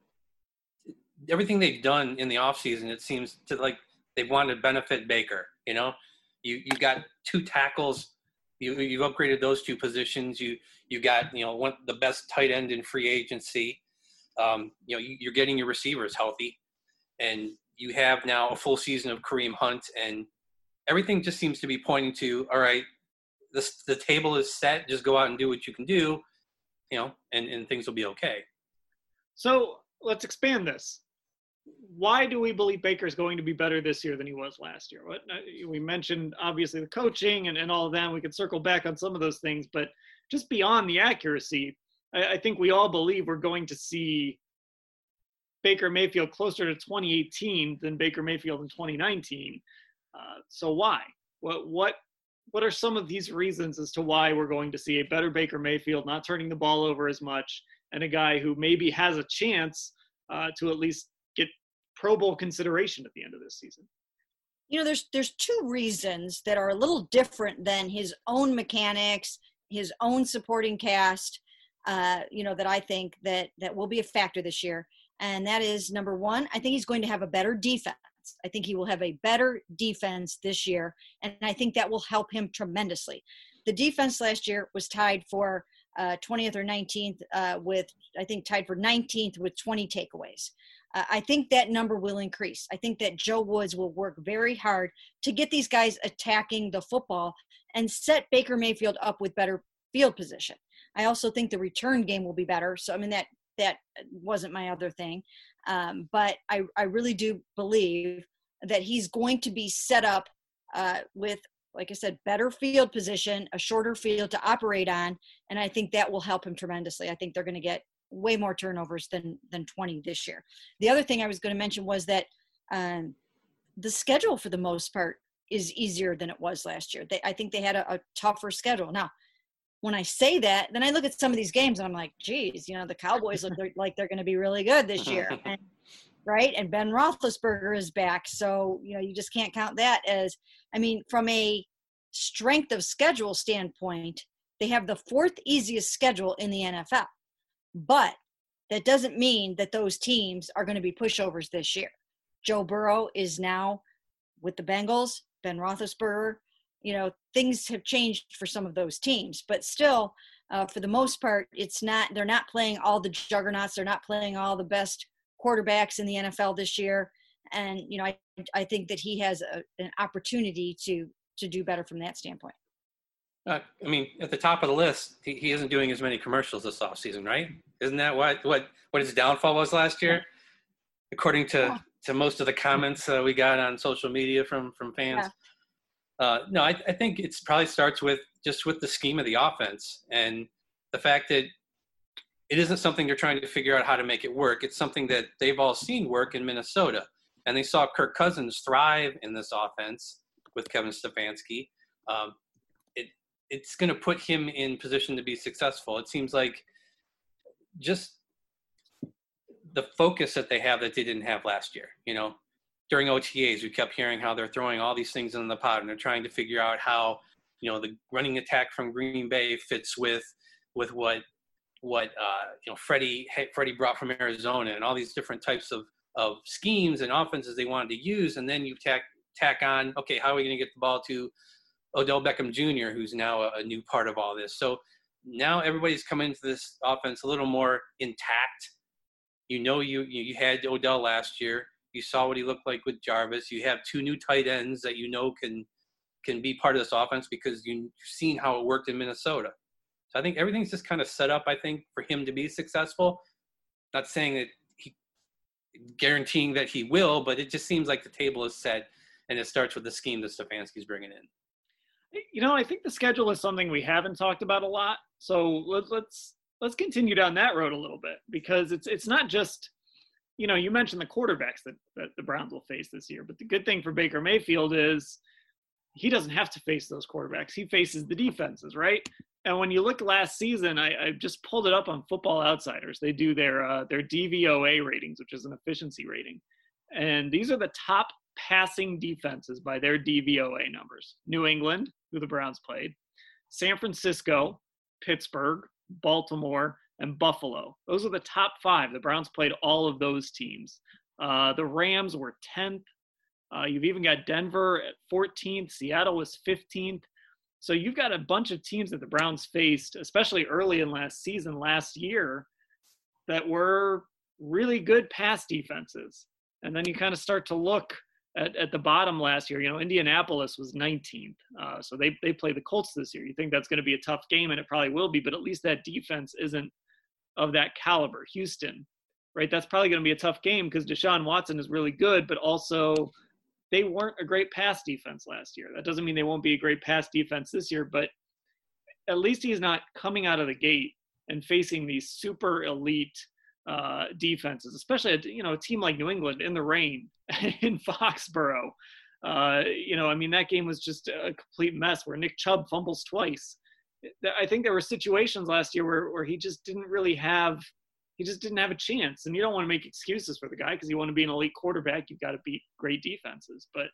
everything 1.29 1.59
they've 1.59 1.83
done 1.83 2.17
in 2.19 2.29
the 2.29 2.37
offseason, 2.37 2.91
it 2.91 3.01
seems 3.01 3.39
to 3.47 3.57
like 3.57 3.79
they 4.17 4.25
want 4.25 4.51
to 4.51 4.57
benefit 4.57 5.09
Baker. 5.09 5.47
You 5.67 5.75
know, 5.75 5.95
you 6.47 6.63
you 6.65 6.79
got 6.79 6.99
two 7.25 7.43
tackles, 7.43 8.13
you 8.61 8.75
you've 8.75 9.03
upgraded 9.03 9.41
those 9.41 9.63
two 9.63 9.77
positions. 9.77 10.41
You 10.41 10.57
you 10.89 11.01
got 11.01 11.37
you 11.37 11.45
know 11.45 11.57
one 11.57 11.75
the 11.87 11.95
best 11.95 12.31
tight 12.35 12.51
end 12.51 12.73
in 12.73 12.83
free 12.83 13.09
agency. 13.09 13.81
Um, 14.41 14.73
you 14.87 14.97
know 14.97 15.01
you, 15.01 15.17
you're 15.21 15.33
getting 15.33 15.59
your 15.59 15.67
receivers 15.67 16.15
healthy, 16.15 16.59
and 17.21 17.51
you 17.77 17.93
have 17.95 18.25
now 18.25 18.51
a 18.51 18.57
full 18.57 18.77
season 18.77 19.11
of 19.11 19.23
Kareem 19.23 19.55
Hunt, 19.55 19.85
and 20.01 20.27
everything 20.89 21.23
just 21.23 21.39
seems 21.39 21.61
to 21.61 21.67
be 21.67 21.79
pointing 21.79 22.15
to 22.15 22.47
all 22.53 22.61
right 22.61 22.85
this 23.53 23.83
the 23.87 23.97
table 23.97 24.37
is 24.37 24.55
set. 24.55 24.89
Just 24.89 25.03
go 25.03 25.17
out 25.17 25.29
and 25.29 25.39
do 25.39 25.49
what 25.49 25.67
you 25.67 25.75
can 25.75 25.87
do, 25.87 26.21
you 26.91 26.99
know, 26.99 27.13
and, 27.33 27.49
and 27.49 27.69
things 27.69 27.87
will 27.87 27.95
be 27.95 28.07
okay. 28.07 28.45
So 29.35 29.79
let's 30.01 30.25
expand 30.25 30.69
this. 30.69 31.01
Why 31.97 32.27
do 32.27 32.41
we 32.41 32.53
believe 32.53 32.83
Baker 32.83 33.07
is 33.07 33.15
going 33.15 33.37
to 33.37 33.43
be 33.43 33.53
better 33.55 33.81
this 33.81 34.05
year 34.05 34.17
than 34.17 34.27
he 34.27 34.35
was 34.35 34.59
last 34.61 34.93
year? 34.93 35.03
What 35.07 35.23
uh, 35.31 35.69
we 35.69 35.81
mentioned, 35.81 36.35
obviously, 36.41 36.81
the 36.81 36.89
coaching 36.89 37.49
and, 37.49 37.57
and 37.57 37.71
all 37.71 37.87
of 37.87 37.93
that. 37.93 38.13
We 38.13 38.21
could 38.21 38.35
circle 38.35 38.61
back 38.61 38.85
on 38.85 38.97
some 38.97 39.15
of 39.15 39.21
those 39.21 39.39
things, 39.39 39.67
but 39.73 39.89
just 40.31 40.49
beyond 40.51 40.89
the 40.89 41.01
accuracy, 41.01 41.77
I, 42.15 42.33
I 42.33 42.39
think 42.39 42.59
we 42.59 42.71
all 42.71 42.89
believe 42.89 43.27
we're 43.27 43.37
going 43.37 43.67
to 43.67 43.75
see 43.75 44.39
Baker 45.63 45.91
Mayfield 45.91 46.31
closer 46.31 46.65
to 46.67 46.75
2018 46.75 47.79
than 47.81 47.97
Baker 47.97 48.23
Mayfield 48.23 48.61
in 48.61 48.69
2019. 48.69 49.61
Uh, 50.15 50.19
so 50.49 50.73
why? 50.73 51.01
What 51.41 51.69
what 51.69 51.95
what 52.53 52.63
are 52.63 52.71
some 52.71 52.97
of 52.97 53.09
these 53.09 53.33
reasons 53.33 53.79
as 53.79 53.91
to 53.93 54.03
why 54.03 54.33
we're 54.33 54.47
going 54.47 54.71
to 54.73 54.79
see 54.79 55.01
a 55.01 55.05
better 55.05 55.31
Baker 55.31 55.59
Mayfield, 55.59 56.07
not 56.07 56.25
turning 56.25 56.49
the 56.49 56.55
ball 56.55 56.85
over 56.85 57.09
as 57.09 57.21
much, 57.21 57.63
and 57.93 58.03
a 58.03 58.09
guy 58.09 58.39
who 58.39 58.55
maybe 58.57 58.91
has 58.91 59.19
a 59.19 59.25
chance 59.29 59.93
uh, 60.31 60.49
to 60.59 60.71
at 60.71 60.79
least 60.79 61.09
Pro 61.97 62.17
Bowl 62.17 62.37
consideration 62.37 63.05
at 63.07 63.13
the 63.15 63.25
end 63.25 63.35
of 63.35 63.41
this 63.41 63.59
season? 63.59 63.85
You 64.69 64.79
know, 64.79 64.85
there's 64.85 65.09
there's 65.13 65.33
two 65.33 65.61
reasons 65.65 66.43
that 66.45 66.59
are 66.59 66.71
a 66.71 66.75
little 66.75 67.03
different 67.11 67.65
than 67.65 67.89
his 67.89 68.15
own 68.27 68.55
mechanics, 68.55 69.39
his 69.71 69.93
own 70.01 70.25
supporting 70.25 70.79
cast. 70.79 71.41
Uh, 71.87 72.23
you 72.33 72.43
know, 72.43 72.55
that 72.55 72.67
I 72.67 72.81
think 72.81 73.17
that 73.23 73.51
that 73.59 73.75
will 73.75 73.87
be 73.87 74.01
a 74.01 74.05
factor 74.05 74.43
this 74.43 74.65
year, 74.65 74.89
and 75.21 75.47
that 75.47 75.63
is 75.63 75.91
number 75.91 76.17
one. 76.17 76.49
I 76.53 76.59
think 76.59 76.73
he's 76.73 76.85
going 76.85 77.03
to 77.03 77.09
have 77.09 77.23
a 77.23 77.29
better 77.29 77.55
defense. 77.55 77.97
I 78.45 78.49
think 78.49 78.67
he 78.67 78.75
will 78.75 78.87
have 78.87 79.03
a 79.03 79.19
better 79.23 79.63
defense 79.77 80.39
this 80.43 80.67
year, 80.67 80.97
and 81.23 81.35
I 81.43 81.53
think 81.53 81.75
that 81.75 81.89
will 81.89 82.01
help 82.01 82.33
him 82.33 82.51
tremendously. 82.53 83.23
The 83.67 83.73
defense 83.73 84.21
last 84.21 84.49
year 84.49 84.69
was 84.75 84.89
tied 84.89 85.25
for 85.31 85.65
uh, 85.99 86.17
20th 86.25 86.57
or 86.57 86.65
19th 86.65 87.21
uh, 87.33 87.59
with, 87.63 87.87
I 88.19 88.25
think, 88.25 88.45
tied 88.45 88.67
for 88.67 88.77
19th 88.77 89.39
with 89.39 89.57
20 89.57 89.89
takeaways. 89.89 90.51
Uh, 90.97 91.05
I 91.11 91.21
think 91.21 91.51
that 91.51 91.69
number 91.69 91.97
will 91.97 92.19
increase. 92.19 92.67
I 92.73 92.77
think 92.77 92.99
that 93.01 93.17
Joe 93.17 93.43
Woods 93.43 93.77
will 93.77 93.93
work 93.93 94.15
very 94.19 94.55
hard 94.55 94.91
to 95.25 95.31
get 95.31 95.51
these 95.51 95.69
guys 95.69 95.99
attacking 96.03 96.71
the 96.71 96.81
football 96.81 97.35
and 97.75 97.91
set 97.91 98.25
Baker 98.33 98.57
Mayfield 98.57 98.97
up 99.03 99.21
with 99.21 99.35
better 99.35 99.63
field 99.93 100.17
position. 100.17 100.57
I 100.97 101.05
also 101.05 101.31
think 101.31 101.51
the 101.51 101.59
return 101.59 102.03
game 102.03 102.25
will 102.25 102.33
be 102.33 102.47
better. 102.47 102.79
So 102.79 102.95
I 102.95 102.97
mean 102.97 103.11
that 103.11 103.27
that 103.59 103.77
wasn't 104.11 104.55
my 104.55 104.71
other 104.71 104.91
thing, 104.91 105.23
um, 105.69 106.09
but 106.13 106.37
I 106.51 106.63
I 106.79 106.85
really 106.85 107.15
do 107.15 107.43
believe 107.57 108.25
that 108.63 108.83
he's 108.83 109.07
going 109.09 109.43
to 109.43 109.51
be 109.51 109.69
set 109.69 110.05
up 110.05 110.29
uh, 110.75 111.01
with 111.15 111.41
like 111.75 111.91
I 111.91 111.95
said, 111.95 112.19
better 112.25 112.51
field 112.51 112.91
position, 112.91 113.47
a 113.53 113.59
shorter 113.59 113.95
field 113.95 114.31
to 114.31 114.43
operate 114.43 114.89
on, 114.89 115.19
and 115.51 115.59
I 115.59 115.69
think 115.69 115.91
that 115.91 116.11
will 116.11 116.23
help 116.23 116.47
him 116.47 116.55
tremendously. 116.55 117.11
I 117.11 117.15
think 117.15 117.35
they're 117.35 117.45
going 117.45 117.55
to 117.55 117.61
get 117.61 117.83
way 118.11 118.37
more 118.37 118.55
turnovers 118.55 119.09
than 119.09 119.39
than 119.51 119.67
20 119.67 120.03
this 120.05 120.27
year. 120.27 120.45
The 120.81 120.89
other 120.89 121.03
thing 121.03 121.23
I 121.23 121.27
was 121.27 121.39
going 121.39 121.55
to 121.55 121.59
mention 121.59 121.85
was 121.85 122.07
that 122.07 122.27
um, 122.73 123.15
the 123.77 123.91
schedule 123.91 124.37
for 124.37 124.49
the 124.49 124.59
most 124.59 124.93
part 124.93 125.19
is 125.51 125.73
easier 125.75 126.17
than 126.17 126.31
it 126.31 126.41
was 126.41 126.65
last 126.65 126.95
year. 126.95 127.05
They, 127.09 127.21
I 127.25 127.33
think 127.33 127.53
they 127.53 127.61
had 127.61 127.77
a, 127.77 127.95
a 127.95 128.01
tougher 128.17 128.51
schedule. 128.51 128.91
Now, 128.91 129.11
when 129.81 129.95
I 129.95 130.03
say 130.03 130.39
that, 130.41 130.71
then 130.73 130.83
I 130.83 130.91
look 130.91 131.05
at 131.05 131.19
some 131.19 131.31
of 131.31 131.37
these 131.37 131.53
games 131.53 131.79
and 131.79 131.87
I'm 131.87 131.93
like, 131.93 132.13
geez, 132.21 132.69
you 132.69 132.77
know, 132.77 132.87
the 132.87 132.95
Cowboys 132.95 133.45
look 133.45 133.55
like 133.77 133.95
they're 133.95 134.09
going 134.09 134.19
to 134.19 134.25
be 134.25 134.37
really 134.37 134.65
good 134.65 134.89
this 134.89 135.07
year. 135.07 135.31
And, 135.45 135.59
right. 136.25 136.53
And 136.57 136.73
Ben 136.73 136.91
Roethlisberger 136.91 137.77
is 137.77 137.93
back. 137.93 138.27
So, 138.27 138.81
you 138.83 138.95
know, 138.95 139.01
you 139.01 139.15
just 139.15 139.33
can't 139.33 139.55
count 139.55 139.77
that 139.77 140.03
as, 140.09 140.37
I 140.75 140.81
mean, 140.81 141.05
from 141.09 141.29
a 141.29 141.65
strength 142.11 142.73
of 142.73 142.83
schedule 142.83 143.33
standpoint, 143.33 144.25
they 144.59 144.67
have 144.67 144.89
the 144.89 144.97
fourth 144.97 145.35
easiest 145.45 145.93
schedule 145.93 146.35
in 146.39 146.51
the 146.51 146.63
NFL. 146.63 147.07
But 147.77 148.15
that 148.71 148.87
doesn't 148.87 149.19
mean 149.19 149.55
that 149.57 149.71
those 149.71 149.99
teams 149.99 150.51
are 150.57 150.65
going 150.65 150.77
to 150.77 150.81
be 150.81 150.93
pushovers 150.93 151.51
this 151.51 151.77
year. 151.77 151.91
Joe 152.43 152.65
Burrow 152.65 153.09
is 153.15 153.39
now 153.39 153.83
with 154.41 154.57
the 154.57 154.63
Bengals, 154.63 155.21
Ben 155.43 155.59
Roethlisberger. 155.59 156.37
You 156.83 156.95
know, 156.95 157.11
things 157.35 157.69
have 157.69 157.85
changed 157.85 158.25
for 158.39 158.47
some 158.47 158.65
of 158.65 158.75
those 158.75 158.99
teams, 158.99 159.45
but 159.47 159.65
still, 159.65 160.15
uh, 160.51 160.67
for 160.67 160.81
the 160.81 160.89
most 160.89 161.21
part, 161.21 161.49
it's 161.53 161.83
not. 161.83 162.15
They're 162.15 162.25
not 162.25 162.49
playing 162.49 162.79
all 162.79 163.01
the 163.01 163.09
juggernauts. 163.09 163.75
They're 163.75 163.85
not 163.85 164.05
playing 164.05 164.37
all 164.37 164.57
the 164.57 164.65
best 164.65 165.07
quarterbacks 165.45 165.99
in 165.99 166.07
the 166.07 166.15
NFL 166.15 166.57
this 166.57 166.79
year. 166.79 167.11
And 167.53 167.81
you 167.89 167.99
know, 167.99 168.05
I 168.05 168.17
I 168.55 168.65
think 168.65 168.89
that 168.89 169.01
he 169.01 169.19
has 169.19 169.43
a, 169.43 169.63
an 169.79 169.91
opportunity 169.99 170.77
to 170.85 171.09
to 171.39 171.49
do 171.49 171.65
better 171.65 171.85
from 171.85 171.99
that 171.99 172.17
standpoint. 172.17 172.55
Uh, 173.47 173.61
I 173.85 173.89
mean, 173.89 174.09
at 174.21 174.31
the 174.31 174.37
top 174.37 174.63
of 174.63 174.69
the 174.69 174.75
list, 174.75 175.17
he, 175.25 175.35
he 175.35 175.53
isn't 175.53 175.69
doing 175.69 175.93
as 175.93 176.03
many 176.03 176.19
commercials 176.19 176.65
this 176.65 176.81
offseason, 176.81 177.25
right? 177.25 177.49
Isn't 177.81 177.97
that 177.99 178.17
what 178.17 178.45
what 178.45 178.69
what 178.91 179.03
his 179.03 179.15
downfall 179.15 179.55
was 179.55 179.73
last 179.73 180.03
year? 180.03 180.25
According 181.13 181.47
to 181.49 181.59
yeah. 181.59 181.79
to 182.07 182.15
most 182.15 182.41
of 182.41 182.47
the 182.47 182.53
comments 182.53 183.09
uh, 183.09 183.23
we 183.25 183.35
got 183.35 183.59
on 183.59 183.79
social 183.79 184.11
media 184.11 184.45
from 184.45 184.73
from 184.73 184.93
fans. 184.95 185.27
Yeah. 185.27 186.27
Uh, 186.27 186.39
no, 186.51 186.63
I, 186.63 186.75
I 186.89 186.93
think 186.93 187.19
it 187.19 187.37
probably 187.45 187.67
starts 187.67 188.03
with 188.03 188.21
just 188.45 188.67
with 188.67 188.81
the 188.81 188.89
scheme 188.89 189.19
of 189.19 189.27
the 189.27 189.35
offense 189.35 190.05
and 190.11 190.47
the 190.93 190.99
fact 190.99 191.29
that 191.29 191.45
it 192.49 192.59
isn't 192.59 192.79
something 192.79 193.07
they're 193.07 193.17
trying 193.17 193.41
to 193.41 193.47
figure 193.47 193.77
out 193.77 193.85
how 193.85 193.97
to 193.97 194.05
make 194.05 194.25
it 194.25 194.35
work. 194.35 194.65
It's 194.65 194.77
something 194.77 195.07
that 195.09 195.27
they've 195.41 195.59
all 195.59 195.75
seen 195.75 196.09
work 196.09 196.35
in 196.35 196.45
Minnesota, 196.45 197.05
and 197.45 197.57
they 197.57 197.63
saw 197.63 197.87
Kirk 197.95 198.17
Cousins 198.17 198.63
thrive 198.65 199.17
in 199.23 199.35
this 199.35 199.53
offense 199.53 200.21
with 200.55 200.69
Kevin 200.69 200.91
Stefanski. 200.91 201.69
Um, 202.09 202.35
it's 203.51 203.77
going 203.77 203.89
to 203.89 203.95
put 203.95 204.21
him 204.21 204.49
in 204.49 204.77
position 204.77 205.17
to 205.17 205.23
be 205.23 205.37
successful. 205.37 205.99
It 205.99 206.09
seems 206.09 206.33
like 206.33 206.65
just 207.79 208.17
the 209.75 209.87
focus 209.97 210.35
that 210.35 210.49
they 210.49 210.59
have 210.59 210.81
that 210.81 210.95
they 210.95 211.05
didn't 211.05 211.23
have 211.23 211.45
last 211.45 211.77
year. 211.77 211.89
You 212.07 212.15
know, 212.15 212.35
during 212.91 213.09
OTAs, 213.09 213.63
we 213.63 213.71
kept 213.71 213.95
hearing 213.95 214.19
how 214.19 214.35
they're 214.35 214.49
throwing 214.49 214.81
all 214.81 214.95
these 214.95 215.13
things 215.13 215.35
in 215.35 215.49
the 215.49 215.57
pot 215.57 215.81
and 215.81 215.89
they're 215.89 215.97
trying 215.97 216.23
to 216.23 216.29
figure 216.29 216.61
out 216.61 216.79
how 216.79 217.21
you 217.61 217.71
know 217.71 217.81
the 217.81 217.97
running 218.13 218.39
attack 218.39 218.73
from 218.73 218.93
Green 218.93 219.29
Bay 219.29 219.57
fits 219.57 219.97
with 219.97 220.25
with 220.75 220.93
what 220.93 221.23
what 221.81 222.11
uh, 222.21 222.51
you 222.65 222.73
know 222.73 222.77
Freddie 222.77 223.27
Freddie 223.55 223.73
brought 223.73 223.99
from 223.99 224.11
Arizona 224.11 224.73
and 224.73 224.85
all 224.85 224.95
these 224.95 225.15
different 225.15 225.43
types 225.43 225.73
of 225.73 225.85
of 226.17 226.39
schemes 226.45 227.03
and 227.03 227.13
offenses 227.13 227.57
they 227.57 227.65
wanted 227.65 227.91
to 227.91 227.97
use, 227.97 228.37
and 228.37 228.49
then 228.49 228.65
you 228.65 228.75
tack 228.75 229.03
tack 229.37 229.63
on, 229.63 229.93
okay, 229.99 230.19
how 230.19 230.33
are 230.33 230.37
we 230.37 230.45
going 230.45 230.57
to 230.57 230.65
get 230.65 230.73
the 230.75 230.81
ball 230.81 231.01
to 231.03 231.31
Odell 231.97 232.23
Beckham 232.23 232.53
Jr., 232.53 232.95
who's 232.95 233.15
now 233.15 233.43
a, 233.43 233.51
a 233.59 233.63
new 233.63 233.83
part 233.83 234.09
of 234.09 234.19
all 234.19 234.37
this? 234.37 234.59
So 234.59 234.79
now 235.25 235.61
everybody's 235.61 236.05
coming 236.05 236.29
into 236.29 236.41
this 236.43 236.77
offense 236.85 237.23
a 237.25 237.27
little 237.27 237.47
more 237.47 237.81
intact. 238.01 238.71
You 239.49 239.61
know, 239.61 239.81
you 239.81 240.03
you 240.03 240.35
had 240.35 240.65
Odell 240.67 241.01
last 241.01 241.41
year. 241.41 241.67
You 241.93 242.03
saw 242.03 242.29
what 242.29 242.37
he 242.37 242.43
looked 242.43 242.67
like 242.67 242.85
with 242.85 243.03
Jarvis. 243.03 243.51
You 243.51 243.63
have 243.65 243.79
two 243.91 244.03
new 244.03 244.19
tight 244.19 244.47
ends 244.47 244.83
that 244.83 244.97
you 244.97 245.09
know 245.11 245.33
can 245.33 245.65
can 246.25 246.43
be 246.43 246.55
part 246.55 246.77
of 246.77 246.83
this 246.83 246.93
offense 246.93 247.29
because 247.31 247.65
you've 247.65 247.91
seen 248.05 248.37
how 248.37 248.59
it 248.59 248.67
worked 248.67 248.89
in 248.89 248.99
Minnesota. 248.99 249.51
So 250.09 250.19
I 250.19 250.23
think 250.23 250.37
everything's 250.37 250.71
just 250.71 250.87
kind 250.87 251.01
of 251.01 251.07
set 251.07 251.31
up. 251.31 251.45
I 251.47 251.55
think 251.55 251.83
for 251.95 252.05
him 252.09 252.27
to 252.27 252.33
be 252.33 252.49
successful. 252.49 253.21
Not 253.95 254.07
saying 254.09 254.35
that 254.35 254.47
he 254.77 254.95
guaranteeing 255.97 256.53
that 256.55 256.69
he 256.69 256.85
will, 256.85 257.23
but 257.25 257.39
it 257.39 257.51
just 257.51 257.67
seems 257.67 257.89
like 257.89 258.03
the 258.03 258.11
table 258.11 258.45
is 258.45 258.57
set 258.57 258.89
and 259.29 259.39
it 259.39 259.47
starts 259.47 259.75
with 259.75 259.85
the 259.85 259.91
scheme 259.91 260.21
that 260.21 260.33
Stefanski's 260.33 260.85
bringing 260.85 261.11
in. 261.11 261.29
You 262.33 262.43
know, 262.43 262.55
I 262.55 262.63
think 262.63 262.83
the 262.83 262.91
schedule 262.91 263.31
is 263.31 263.41
something 263.41 263.71
we 263.71 263.83
haven't 263.83 264.17
talked 264.17 264.43
about 264.43 264.63
a 264.63 264.69
lot. 264.69 264.99
So 265.19 265.65
let's 265.67 266.35
let's 266.61 266.75
continue 266.75 267.15
down 267.15 267.35
that 267.35 267.57
road 267.57 267.73
a 267.73 267.79
little 267.79 267.99
bit 267.99 268.19
because 268.31 268.73
it's 268.73 268.87
it's 268.87 269.07
not 269.07 269.29
just 269.29 269.71
you 270.39 270.47
know 270.47 270.55
you 270.55 270.71
mentioned 270.71 271.01
the 271.01 271.07
quarterbacks 271.07 271.63
that, 271.65 271.75
that 271.97 272.09
the 272.17 272.23
Browns 272.23 272.53
will 272.53 272.65
face 272.69 272.89
this 272.93 273.11
year, 273.11 273.25
but 273.25 273.39
the 273.39 273.45
good 273.45 273.65
thing 273.65 273.83
for 273.83 273.93
Baker 273.93 274.21
Mayfield 274.21 274.75
is 274.75 275.19
he 275.95 276.11
doesn't 276.11 276.31
have 276.31 276.51
to 276.51 276.61
face 276.61 276.89
those 276.89 277.07
quarterbacks. 277.07 277.53
He 277.55 277.67
faces 277.67 278.07
the 278.07 278.15
defenses, 278.15 278.77
right? 278.77 279.07
And 279.47 279.59
when 279.59 279.71
you 279.71 279.81
look 279.81 280.03
last 280.03 280.37
season, 280.37 280.79
I, 280.79 281.07
I 281.07 281.11
just 281.13 281.43
pulled 281.43 281.67
it 281.67 281.73
up 281.73 281.89
on 281.89 282.03
Football 282.09 282.43
Outsiders. 282.43 282.99
They 283.01 283.13
do 283.13 283.35
their 283.35 283.65
uh, 283.65 283.85
their 283.89 284.03
DVOA 284.03 284.85
ratings, 284.85 285.19
which 285.19 285.33
is 285.33 285.45
an 285.45 285.53
efficiency 285.53 286.07
rating, 286.07 286.41
and 286.95 287.33
these 287.33 287.51
are 287.51 287.57
the 287.57 287.73
top 287.87 288.09
passing 288.37 288.99
defenses 288.99 289.61
by 289.61 289.79
their 289.79 289.99
DVOA 289.99 290.71
numbers 290.71 291.17
New 291.27 291.47
England, 291.47 291.91
who 292.17 292.21
the 292.21 292.27
Browns 292.27 292.59
played, 292.67 292.95
San 293.51 293.77
Francisco, 293.77 294.59
Pittsburgh, 295.05 295.61
Baltimore, 296.03 296.79
and 296.99 297.19
Buffalo. 297.19 297.77
Those 297.87 298.07
are 298.07 298.11
the 298.11 298.21
top 298.21 298.55
five. 298.63 298.95
The 298.95 299.01
Browns 299.01 299.29
played 299.29 299.53
all 299.63 299.87
of 299.87 299.99
those 299.99 300.31
teams. 300.31 300.81
Uh, 301.21 301.53
the 301.53 301.65
Rams 301.67 302.17
were 302.17 302.37
10th. 302.57 302.83
Uh, 303.55 303.67
you've 303.67 303.85
even 303.85 304.03
got 304.03 304.25
Denver 304.27 304.83
at 304.83 304.95
14th. 305.13 305.71
Seattle 305.73 306.17
was 306.17 306.39
15th. 306.49 307.03
So 307.61 307.75
you've 307.75 307.95
got 307.95 308.13
a 308.13 308.19
bunch 308.19 308.51
of 308.51 308.63
teams 308.63 308.91
that 308.91 309.01
the 309.01 309.07
Browns 309.07 309.45
faced, 309.53 309.97
especially 309.97 310.47
early 310.47 310.81
in 310.81 310.91
last 310.91 311.23
season, 311.23 311.59
last 311.59 311.97
year, 311.99 312.47
that 313.29 313.47
were 313.47 314.05
really 314.41 314.79
good 314.79 315.11
pass 315.11 315.45
defenses. 315.47 316.27
And 316.63 316.75
then 316.75 316.85
you 316.87 316.95
kind 316.95 317.13
of 317.13 317.21
start 317.21 317.45
to 317.47 317.55
look 317.55 317.95
at, 318.37 318.55
at 318.57 318.71
the 318.71 318.79
bottom 318.79 319.19
last 319.19 319.51
year. 319.51 319.61
You 319.61 319.71
know, 319.71 319.81
Indianapolis 319.81 320.57
was 320.59 320.75
19th, 320.75 321.37
uh, 321.61 321.81
so 321.81 321.97
they 321.97 322.17
they 322.23 322.33
play 322.33 322.53
the 322.53 322.61
Colts 322.61 322.93
this 322.95 323.15
year. 323.15 323.25
You 323.25 323.35
think 323.35 323.51
that's 323.51 323.69
going 323.69 323.79
to 323.79 323.83
be 323.83 323.95
a 323.95 323.99
tough 323.99 324.29
game, 324.29 324.51
and 324.51 324.61
it 324.61 324.69
probably 324.69 324.91
will 324.91 325.09
be. 325.09 325.21
But 325.21 325.35
at 325.35 325.43
least 325.43 325.63
that 325.63 325.85
defense 325.85 326.35
isn't 326.39 326.71
of 327.37 327.53
that 327.53 327.75
caliber. 327.75 328.25
Houston, 328.33 328.87
right? 329.35 329.51
That's 329.51 329.67
probably 329.67 329.89
going 329.89 330.01
to 330.01 330.05
be 330.05 330.13
a 330.13 330.17
tough 330.17 330.43
game 330.43 330.67
because 330.67 330.87
Deshaun 330.87 331.25
Watson 331.25 331.59
is 331.59 331.69
really 331.69 331.91
good, 331.91 332.27
but 332.27 332.39
also 332.39 333.13
they 333.73 333.85
weren't 333.85 334.17
a 334.21 334.25
great 334.25 334.51
pass 334.51 334.83
defense 334.85 335.25
last 335.27 335.57
year. 335.57 335.69
That 335.75 335.85
doesn't 335.85 336.05
mean 336.05 336.15
they 336.15 336.23
won't 336.23 336.43
be 336.43 336.55
a 336.55 336.59
great 336.59 336.81
pass 336.83 337.09
defense 337.13 337.51
this 337.51 337.71
year, 337.71 337.85
but 337.85 338.11
at 339.09 339.19
least 339.19 339.43
he's 339.43 339.61
not 339.61 339.83
coming 339.95 340.27
out 340.27 340.41
of 340.41 340.47
the 340.47 340.55
gate 340.55 340.93
and 341.29 341.45
facing 341.45 341.87
these 341.87 342.11
super 342.11 342.65
elite 342.65 343.17
uh, 343.67 344.07
defenses, 344.19 344.75
especially 344.75 345.21
you 345.25 345.43
know 345.43 345.55
a 345.55 345.59
team 345.59 345.81
like 345.81 345.99
New 345.99 346.11
England 346.11 346.43
in 346.43 346.55
the 346.55 346.63
rain 346.63 347.09
in 347.61 347.79
Foxborough. 347.79 348.71
Uh, 349.25 349.63
you 349.67 349.97
know, 349.97 350.09
I 350.09 350.15
mean 350.15 350.31
that 350.31 350.49
game 350.49 350.67
was 350.67 350.81
just 350.81 351.09
a 351.09 351.35
complete 351.35 351.75
mess 351.75 352.07
where 352.07 352.17
Nick 352.17 352.37
Chubb 352.37 352.69
fumbles 352.69 353.05
twice. 353.05 353.57
I 354.39 354.47
think 354.47 354.63
there 354.63 354.73
were 354.73 354.81
situations 354.81 355.49
last 355.49 355.75
year 355.75 355.85
where 355.85 356.11
where 356.11 356.25
he 356.25 356.37
just 356.37 356.65
didn't 356.65 356.89
really 356.89 357.15
have 357.17 357.61
he 358.17 358.25
just 358.25 358.41
didn't 358.41 358.59
have 358.59 358.71
a 358.71 358.77
chance. 358.77 359.27
And 359.27 359.37
you 359.37 359.43
don't 359.43 359.53
want 359.53 359.65
to 359.65 359.69
make 359.69 359.87
excuses 359.87 360.39
for 360.39 360.49
the 360.49 360.57
guy 360.57 360.75
because 360.75 360.89
you 360.89 360.97
want 360.97 361.09
to 361.09 361.15
be 361.15 361.25
an 361.25 361.31
elite 361.31 361.53
quarterback. 361.55 362.07
You've 362.09 362.21
got 362.21 362.33
to 362.33 362.39
beat 362.45 362.63
great 362.79 363.03
defenses. 363.03 363.69
But 363.75 363.87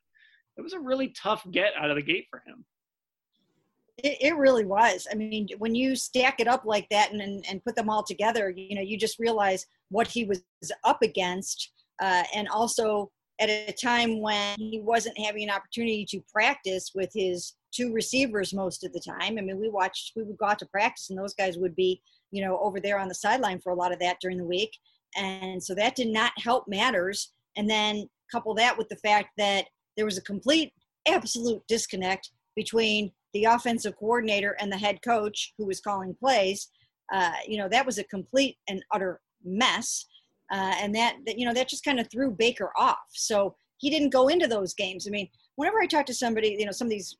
it 0.56 0.62
was 0.62 0.74
a 0.74 0.80
really 0.80 1.08
tough 1.20 1.44
get 1.50 1.72
out 1.78 1.90
of 1.90 1.96
the 1.96 2.02
gate 2.02 2.26
for 2.30 2.42
him. 2.46 2.64
It, 3.98 4.18
it, 4.20 4.36
really 4.36 4.64
was. 4.64 5.06
I 5.10 5.16
mean, 5.16 5.48
when 5.58 5.74
you 5.74 5.96
stack 5.96 6.40
it 6.40 6.48
up 6.48 6.64
like 6.64 6.88
that 6.90 7.12
and, 7.12 7.20
and, 7.20 7.44
and, 7.48 7.62
put 7.62 7.76
them 7.76 7.90
all 7.90 8.02
together, 8.02 8.48
you 8.48 8.74
know, 8.74 8.80
you 8.80 8.96
just 8.96 9.18
realize 9.18 9.66
what 9.90 10.06
he 10.06 10.24
was 10.24 10.42
up 10.84 11.02
against. 11.02 11.72
Uh, 12.00 12.22
and 12.34 12.48
also 12.48 13.10
at 13.42 13.68
a 13.68 13.72
time 13.72 14.20
when 14.20 14.56
he 14.58 14.80
wasn't 14.80 15.18
having 15.18 15.44
an 15.44 15.54
opportunity 15.54 16.06
to 16.10 16.22
practice 16.32 16.92
with 16.94 17.10
his 17.14 17.54
two 17.72 17.92
receivers 17.92 18.54
most 18.54 18.84
of 18.84 18.92
the 18.92 19.00
time. 19.00 19.38
I 19.38 19.40
mean, 19.42 19.58
we 19.58 19.68
watched, 19.68 20.12
we 20.14 20.22
would 20.22 20.38
go 20.38 20.46
out 20.46 20.58
to 20.60 20.66
practice, 20.66 21.10
and 21.10 21.18
those 21.18 21.34
guys 21.34 21.58
would 21.58 21.74
be, 21.74 22.00
you 22.30 22.44
know, 22.44 22.58
over 22.60 22.78
there 22.78 22.98
on 22.98 23.08
the 23.08 23.14
sideline 23.14 23.60
for 23.60 23.72
a 23.72 23.76
lot 23.76 23.92
of 23.92 23.98
that 24.00 24.18
during 24.20 24.38
the 24.38 24.44
week. 24.44 24.70
And 25.16 25.62
so 25.62 25.74
that 25.74 25.96
did 25.96 26.08
not 26.08 26.32
help 26.38 26.68
matters. 26.68 27.32
And 27.56 27.68
then 27.68 28.08
couple 28.32 28.54
that 28.54 28.78
with 28.78 28.88
the 28.88 28.96
fact 28.96 29.30
that 29.36 29.66
there 29.96 30.06
was 30.06 30.16
a 30.16 30.22
complete, 30.22 30.72
absolute 31.06 31.62
disconnect 31.68 32.30
between 32.56 33.12
the 33.34 33.44
offensive 33.44 33.94
coordinator 33.98 34.56
and 34.58 34.72
the 34.72 34.78
head 34.78 35.00
coach 35.04 35.52
who 35.58 35.66
was 35.66 35.80
calling 35.80 36.16
plays. 36.18 36.68
Uh, 37.12 37.32
you 37.46 37.58
know, 37.58 37.68
that 37.68 37.84
was 37.84 37.98
a 37.98 38.04
complete 38.04 38.56
and 38.68 38.82
utter 38.94 39.20
mess. 39.44 40.06
Uh, 40.52 40.74
and 40.80 40.94
that, 40.94 41.16
that, 41.24 41.38
you 41.38 41.46
know, 41.46 41.54
that 41.54 41.68
just 41.68 41.84
kind 41.84 41.98
of 41.98 42.10
threw 42.10 42.30
Baker 42.30 42.70
off. 42.76 42.98
So 43.12 43.56
he 43.78 43.88
didn't 43.88 44.10
go 44.10 44.28
into 44.28 44.46
those 44.46 44.74
games. 44.74 45.06
I 45.06 45.10
mean, 45.10 45.28
whenever 45.56 45.80
I 45.80 45.86
talk 45.86 46.04
to 46.06 46.14
somebody, 46.14 46.56
you 46.58 46.66
know, 46.66 46.72
some 46.72 46.86
of 46.86 46.90
these 46.90 47.16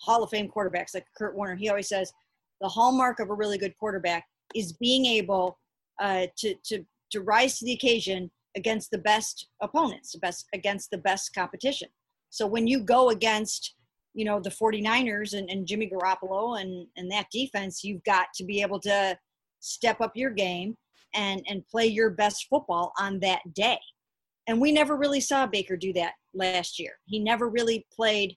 Hall 0.00 0.22
of 0.22 0.30
Fame 0.30 0.50
quarterbacks 0.54 0.94
like 0.94 1.06
Kurt 1.16 1.36
Warner, 1.36 1.54
he 1.54 1.68
always 1.68 1.88
says 1.88 2.12
the 2.60 2.68
hallmark 2.68 3.20
of 3.20 3.30
a 3.30 3.34
really 3.34 3.56
good 3.56 3.76
quarterback 3.78 4.24
is 4.54 4.72
being 4.72 5.06
able 5.06 5.58
uh, 6.00 6.26
to, 6.38 6.54
to, 6.64 6.84
to 7.12 7.20
rise 7.20 7.58
to 7.58 7.64
the 7.64 7.72
occasion 7.72 8.30
against 8.56 8.90
the 8.90 8.98
best 8.98 9.48
opponents, 9.62 10.12
the 10.12 10.18
best 10.18 10.46
against 10.52 10.90
the 10.90 10.98
best 10.98 11.32
competition. 11.34 11.88
So 12.30 12.46
when 12.46 12.66
you 12.66 12.80
go 12.80 13.10
against, 13.10 13.74
you 14.14 14.24
know, 14.24 14.40
the 14.40 14.50
49ers 14.50 15.38
and, 15.38 15.48
and 15.48 15.66
Jimmy 15.66 15.88
Garoppolo 15.88 16.60
and, 16.60 16.86
and 16.96 17.10
that 17.10 17.26
defense, 17.30 17.84
you've 17.84 18.04
got 18.04 18.26
to 18.34 18.44
be 18.44 18.60
able 18.60 18.80
to 18.80 19.16
step 19.60 20.00
up 20.00 20.12
your 20.16 20.30
game 20.30 20.76
and, 21.14 21.42
and 21.48 21.66
play 21.68 21.86
your 21.86 22.10
best 22.10 22.46
football 22.48 22.92
on 22.98 23.20
that 23.20 23.40
day. 23.54 23.78
And 24.46 24.60
we 24.60 24.72
never 24.72 24.96
really 24.96 25.20
saw 25.20 25.46
Baker 25.46 25.76
do 25.76 25.92
that 25.94 26.12
last 26.34 26.78
year. 26.78 26.92
He 27.06 27.18
never 27.18 27.48
really 27.48 27.86
played 27.92 28.36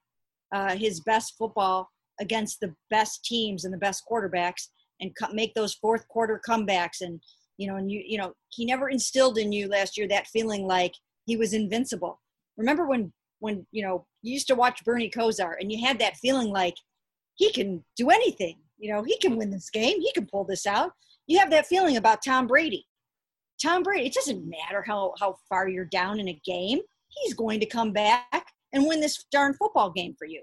uh, 0.54 0.76
his 0.76 1.00
best 1.02 1.34
football 1.38 1.90
against 2.20 2.60
the 2.60 2.74
best 2.90 3.26
teams 3.26 3.66
and 3.66 3.74
the 3.74 3.78
best 3.78 4.04
quarterbacks 4.10 4.68
and 5.02 5.12
make 5.34 5.54
those 5.54 5.74
fourth 5.74 6.08
quarter 6.08 6.40
comebacks. 6.48 7.02
And 7.02 7.20
you 7.58 7.68
know 7.68 7.76
and 7.78 7.92
you 7.92 8.04
you 8.06 8.18
know 8.18 8.34
he 8.50 8.66
never 8.66 8.90
instilled 8.90 9.38
in 9.38 9.52
you 9.52 9.68
last 9.68 9.98
year 9.98 10.08
that 10.08 10.28
feeling 10.28 10.66
like 10.66 10.94
he 11.26 11.38
was 11.38 11.54
invincible. 11.54 12.22
Remember 12.58 12.86
when 12.88 13.12
when 13.40 13.66
you 13.72 13.84
know 13.84 14.06
you 14.22 14.34
used 14.34 14.48
to 14.48 14.56
watch 14.56 14.84
bernie 14.84 15.10
kosar 15.10 15.54
and 15.60 15.72
you 15.72 15.86
had 15.86 16.00
that 16.00 16.18
feeling 16.18 16.50
like 16.50 16.76
he 17.36 17.52
can 17.52 17.84
do 17.98 18.10
anything. 18.10 18.58
You 18.78 18.94
know 18.94 19.04
he 19.04 19.18
can 19.18 19.38
win 19.38 19.52
this 19.52 19.70
game. 19.70 20.02
He 20.02 20.12
can 20.14 20.28
pull 20.28 20.44
this 20.44 20.66
out 20.66 20.92
you 21.28 21.40
have 21.40 21.52
that 21.52 21.68
feeling 21.68 21.98
about 21.98 22.24
tom 22.24 22.48
brady. 22.48 22.86
Tom 23.62 23.84
brady 23.84 24.08
it 24.08 24.14
doesn't 24.14 24.50
matter 24.50 24.84
how 24.86 25.14
how 25.20 25.36
far 25.50 25.68
you're 25.68 25.86
down 25.86 26.20
in 26.20 26.30
a 26.30 26.42
game 26.46 26.80
he's 27.10 27.34
going 27.34 27.60
to 27.60 27.66
come 27.66 27.92
back 27.92 28.52
and 28.74 28.86
win 28.86 29.00
this 29.00 29.24
darn 29.32 29.54
football 29.54 29.90
game 29.90 30.14
for 30.18 30.26
you. 30.26 30.42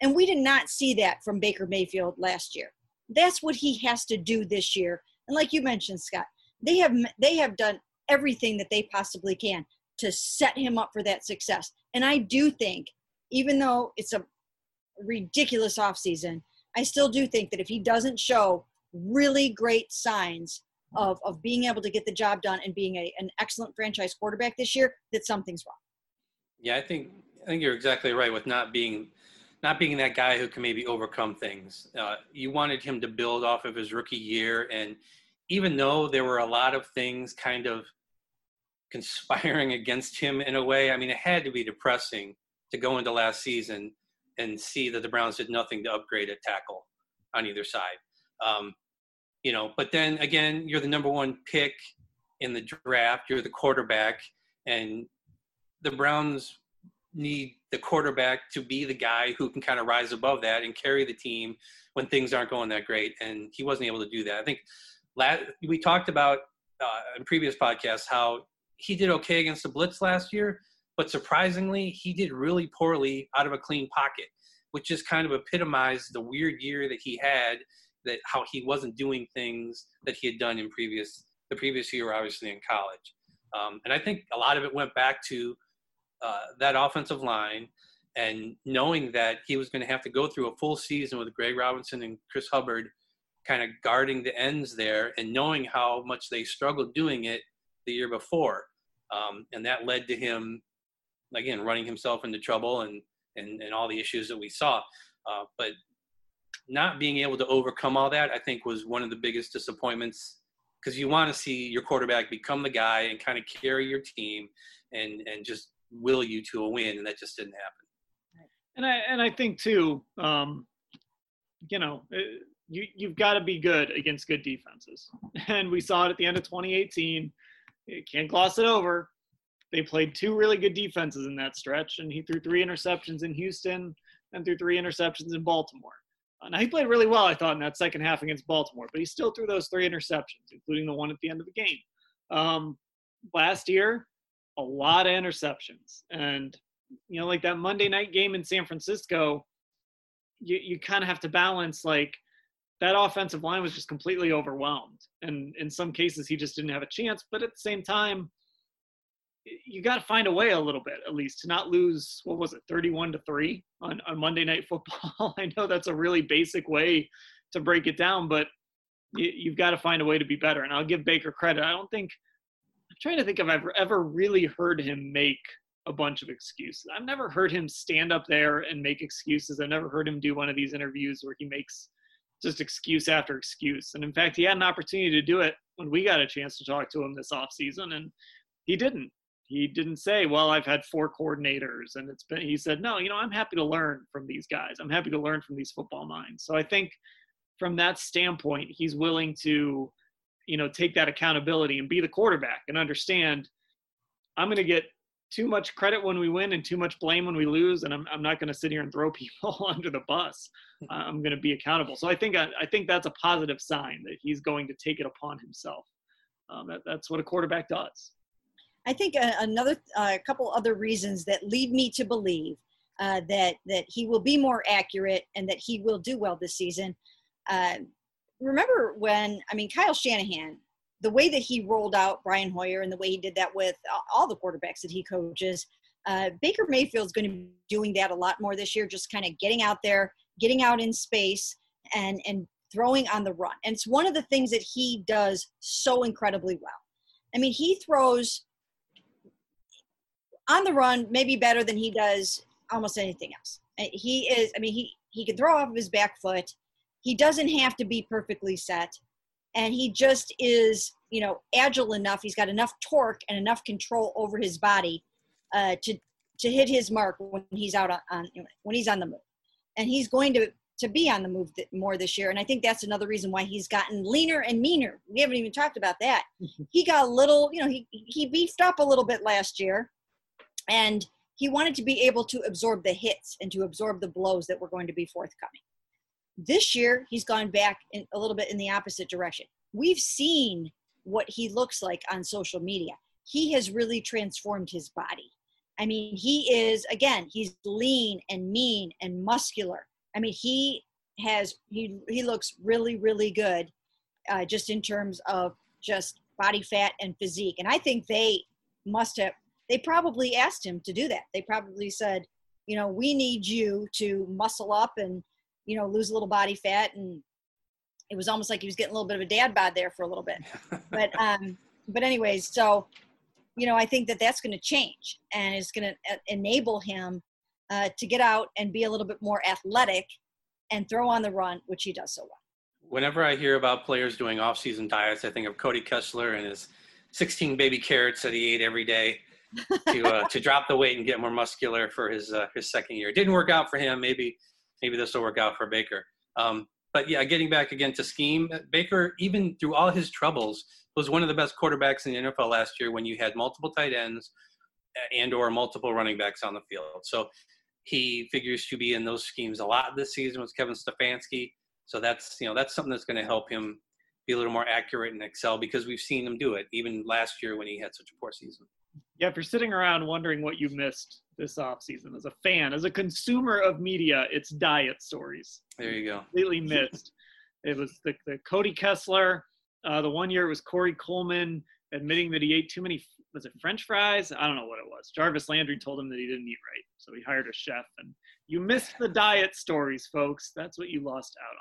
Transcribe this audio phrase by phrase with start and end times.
[0.00, 2.70] And we did not see that from baker mayfield last year.
[3.08, 5.02] That's what he has to do this year.
[5.28, 6.26] And like you mentioned scott
[6.64, 9.64] they have they have done everything that they possibly can
[9.98, 11.70] to set him up for that success.
[11.94, 12.88] And I do think,
[13.30, 14.24] even though it's a
[14.98, 16.42] ridiculous offseason,
[16.76, 20.62] I still do think that if he doesn't show really great signs
[20.96, 24.14] of, of being able to get the job done and being a, an excellent franchise
[24.14, 25.76] quarterback this year, that something's wrong.
[26.60, 27.10] Yeah, I think
[27.42, 29.08] I think you're exactly right with not being
[29.62, 31.88] not being that guy who can maybe overcome things.
[31.98, 34.96] Uh, you wanted him to build off of his rookie year, and
[35.48, 37.84] even though there were a lot of things kind of
[38.90, 42.34] conspiring against him in a way, I mean, it had to be depressing
[42.70, 43.92] to go into last season
[44.38, 46.86] and see that the Browns did nothing to upgrade at tackle
[47.34, 47.98] on either side.
[48.44, 48.74] Um,
[49.44, 51.74] you know, but then again, you're the number one pick
[52.40, 54.20] in the draft, you're the quarterback,
[54.66, 55.06] and
[55.82, 56.58] the Browns
[57.14, 60.74] need the quarterback to be the guy who can kind of rise above that and
[60.74, 61.54] carry the team
[61.92, 63.14] when things aren't going that great.
[63.20, 64.40] And he wasn't able to do that.
[64.40, 64.60] I think
[65.66, 66.38] we talked about
[66.80, 68.46] uh, in previous podcasts how
[68.78, 70.60] he did okay against the blitz last year,
[70.96, 74.26] but surprisingly, he did really poorly out of a clean pocket,
[74.72, 77.58] which just kind of epitomized the weird year that he had.
[78.04, 82.12] That how he wasn't doing things that he had done in previous the previous year,
[82.12, 83.14] obviously in college,
[83.54, 85.56] um, and I think a lot of it went back to
[86.22, 87.68] uh, that offensive line
[88.16, 91.34] and knowing that he was going to have to go through a full season with
[91.34, 92.88] Greg Robinson and Chris Hubbard
[93.46, 97.42] kind of guarding the ends there and knowing how much they struggled doing it
[97.86, 98.64] the year before.
[99.12, 100.62] Um, and that led to him,
[101.34, 103.02] again, running himself into trouble and,
[103.36, 104.78] and, and all the issues that we saw.
[105.26, 105.72] Uh, but
[106.68, 110.38] not being able to overcome all that, I think, was one of the biggest disappointments
[110.80, 114.00] because you want to see your quarterback become the guy and kind of carry your
[114.00, 114.48] team
[114.92, 116.98] and, and just will you to a win.
[116.98, 118.48] And that just didn't happen.
[118.76, 120.66] And I, and I think, too, um,
[121.68, 122.02] you know,
[122.68, 125.08] you you've got to be good against good defenses.
[125.48, 127.32] And we saw it at the end of 2018.
[127.86, 129.10] You can't gloss it over.
[129.72, 133.34] They played two really good defenses in that stretch, and he threw three interceptions in
[133.34, 133.94] Houston
[134.32, 135.94] and threw three interceptions in Baltimore.
[136.50, 139.04] Now he played really well, I thought, in that second half against Baltimore, but he
[139.04, 141.78] still threw those three interceptions, including the one at the end of the game.
[142.30, 142.78] Um,
[143.32, 144.06] last year,
[144.58, 146.56] a lot of interceptions, and
[147.08, 149.44] you know, like that Monday night game in San Francisco,
[150.40, 152.14] you you kind of have to balance like
[152.80, 155.00] that offensive line was just completely overwhelmed.
[155.22, 157.24] And in some cases, he just didn't have a chance.
[157.30, 158.30] But at the same time,
[159.66, 162.38] you got to find a way a little bit, at least, to not lose, what
[162.38, 165.34] was it, 31 to 3 on, on Monday Night Football.
[165.38, 167.08] I know that's a really basic way
[167.52, 168.46] to break it down, but
[169.14, 170.62] you, you've got to find a way to be better.
[170.62, 171.62] And I'll give Baker credit.
[171.62, 172.10] I don't think,
[172.90, 175.40] I'm trying to think if I've ever, really heard him make
[175.86, 176.86] a bunch of excuses.
[176.94, 179.60] I've never heard him stand up there and make excuses.
[179.60, 181.90] I've never heard him do one of these interviews where he makes
[182.42, 183.92] just excuse after excuse.
[183.94, 186.56] And in fact, he had an opportunity to do it when we got a chance
[186.58, 188.10] to talk to him this offseason, and
[188.64, 189.10] he didn't.
[189.46, 192.40] He didn't say, "Well, I've had four coordinators," and it's been.
[192.40, 194.76] He said, "No, you know, I'm happy to learn from these guys.
[194.80, 196.92] I'm happy to learn from these football minds." So I think,
[197.58, 199.92] from that standpoint, he's willing to,
[200.46, 203.48] you know, take that accountability and be the quarterback and understand.
[204.36, 204.84] I'm going to get
[205.34, 207.82] too much credit when we win and too much blame when we lose.
[207.82, 210.48] And I'm, I'm not going to sit here and throw people under the bus.
[210.90, 211.96] Uh, I'm going to be accountable.
[211.96, 215.00] So I think I, I, think that's a positive sign that he's going to take
[215.00, 215.86] it upon himself.
[216.50, 218.12] Um, that, that's what a quarterback does.
[218.86, 222.56] I think uh, another a uh, couple other reasons that lead me to believe
[223.00, 226.56] uh, that that he will be more accurate and that he will do well this
[226.56, 226.94] season.
[227.48, 227.76] Uh,
[228.40, 230.58] remember when I mean Kyle Shanahan,
[231.00, 233.76] the way that he rolled out Brian Hoyer and the way he did that with
[234.12, 235.66] all the quarterbacks that he coaches.
[236.06, 239.24] Uh, Baker Mayfield's going to be doing that a lot more this year, just kind
[239.24, 241.56] of getting out there, getting out in space,
[241.94, 243.52] and and throwing on the run.
[243.64, 246.72] And it's one of the things that he does so incredibly well.
[247.34, 248.44] I mean, he throws
[250.48, 253.60] on the run maybe better than he does almost anything else.
[253.78, 256.54] He is, I mean, he, he can throw off of his back foot.
[257.02, 258.98] He doesn't have to be perfectly set.
[259.54, 262.20] And he just is, you know, agile enough.
[262.22, 265.04] He's got enough torque and enough control over his body
[265.52, 265.96] uh, to,
[266.40, 268.28] to hit his mark when he's out on, on,
[268.62, 269.20] when he's on the move.
[269.76, 272.30] And he's going to, to be on the move more this year.
[272.30, 275.00] And I think that's another reason why he's gotten leaner and meaner.
[275.08, 276.24] We haven't even talked about that.
[276.70, 279.90] he got a little, you know, he, he beefed up a little bit last year
[280.68, 284.46] and he wanted to be able to absorb the hits and to absorb the blows
[284.46, 285.60] that were going to be forthcoming.
[286.38, 289.46] This year, he's gone back in, a little bit in the opposite direction.
[289.72, 290.70] We've seen
[291.04, 292.92] what he looks like on social media.
[293.24, 295.30] He has really transformed his body.
[295.78, 299.86] I mean, he is, again, he's lean and mean and muscular.
[300.14, 300.84] I mean, he
[301.20, 303.72] has, he, he looks really, really good
[304.28, 307.56] uh, just in terms of just body fat and physique.
[307.58, 308.44] And I think they
[308.86, 309.32] must have
[309.68, 311.22] they probably asked him to do that.
[311.32, 312.24] They probably said,
[312.66, 315.22] you know, we need you to muscle up and,
[315.66, 316.90] you know, lose a little body fat.
[316.94, 317.22] And
[318.10, 319.90] it was almost like he was getting a little bit of a dad bod there
[319.90, 320.38] for a little bit.
[320.90, 321.56] but, um,
[321.88, 322.86] but anyways, so,
[323.56, 326.80] you know, I think that that's going to change and it's going to uh, enable
[326.80, 327.22] him
[327.70, 330.06] uh, to get out and be a little bit more athletic
[330.70, 332.40] and throw on the run, which he does so well.
[332.88, 336.68] Whenever I hear about players doing off-season diets, I think of Cody Kessler and his
[337.12, 339.20] 16 baby carrots that he ate every day
[339.88, 342.96] to uh, to drop the weight and get more muscular for his uh, his second
[342.96, 343.08] year.
[343.08, 344.00] It didn't work out for him.
[344.00, 344.36] Maybe
[344.82, 346.04] maybe this will work out for Baker.
[346.36, 350.64] Um, but yeah, getting back again to scheme, Baker even through all his troubles
[350.96, 353.70] was one of the best quarterbacks in the NFL last year when you had multiple
[353.70, 354.30] tight ends
[355.16, 356.84] and or multiple running backs on the field.
[357.02, 357.28] So
[357.82, 361.52] he figures to be in those schemes a lot this season with Kevin Stefanski.
[361.86, 363.80] So that's you know that's something that's going to help him
[364.26, 367.42] be a little more accurate and excel because we've seen him do it even last
[367.42, 368.66] year when he had such a poor season
[369.18, 372.72] yeah, if you're sitting around wondering what you missed this off season as a fan,
[372.72, 375.60] as a consumer of media, it's diet stories.
[375.78, 376.18] There you go.
[376.20, 377.12] Completely missed.
[377.64, 379.44] it was the, the Cody Kessler.
[379.84, 383.04] Uh, the one year it was Corey Coleman admitting that he ate too many
[383.34, 384.32] was it French fries?
[384.32, 385.10] I don't know what it was.
[385.14, 387.84] Jarvis Landry told him that he didn't eat right, so he hired a chef.
[387.98, 388.14] And
[388.46, 390.52] you missed the diet stories, folks.
[390.54, 391.56] That's what you lost out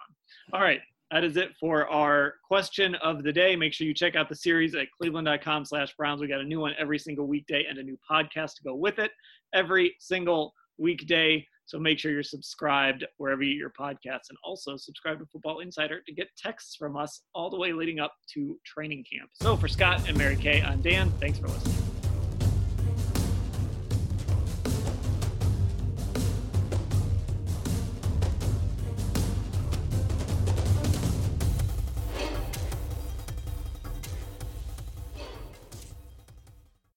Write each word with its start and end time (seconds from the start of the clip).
on. 0.56 0.60
All 0.60 0.66
right, 0.66 0.82
that 1.14 1.24
is 1.24 1.38
it 1.38 1.56
for 1.60 1.88
our 1.90 2.34
question 2.44 2.96
of 2.96 3.24
the 3.24 3.32
day. 3.32 3.56
Make 3.56 3.72
sure 3.72 3.86
you 3.86 3.94
check 3.94 4.16
out 4.16 4.30
the 4.30 4.36
series 4.36 4.74
at 4.74 4.88
cleveland.com 5.00 5.64
slash 5.64 5.94
Browns. 5.96 6.20
We 6.20 6.28
got 6.28 6.42
a 6.42 6.44
new 6.44 6.60
one 6.60 6.74
every 6.80 6.98
single 6.98 7.28
weekday 7.28 7.66
and 7.70 7.78
a 7.78 7.84
new 7.84 8.00
podcast 8.10 8.56
to 8.56 8.64
go 8.64 8.74
with 8.74 8.98
it 8.98 9.12
every 9.54 9.96
single 10.00 10.54
weekday. 10.80 11.46
So 11.66 11.78
make 11.78 12.00
sure 12.00 12.12
you're 12.12 12.24
subscribed 12.24 13.06
wherever 13.18 13.44
you 13.44 13.54
get 13.54 13.60
your 13.60 13.70
podcasts 13.70 14.30
and 14.30 14.40
also 14.44 14.76
subscribe 14.76 15.20
to 15.20 15.26
Football 15.28 15.60
Insider 15.60 16.02
to 16.02 16.14
get 16.14 16.30
texts 16.36 16.76
from 16.76 16.98
us 16.98 17.22
all 17.36 17.52
the 17.52 17.60
way 17.60 17.74
leading 17.74 18.00
up 18.00 18.14
to 18.34 18.60
training 18.66 19.06
camp. 19.12 19.30
So 19.34 19.56
for 19.56 19.68
Scott 19.68 20.08
and 20.08 20.18
Mary 20.18 20.36
Kay, 20.36 20.64
I'm 20.64 20.82
Dan. 20.82 21.12
Thanks 21.20 21.38
for 21.38 21.48
listening. 21.48 21.83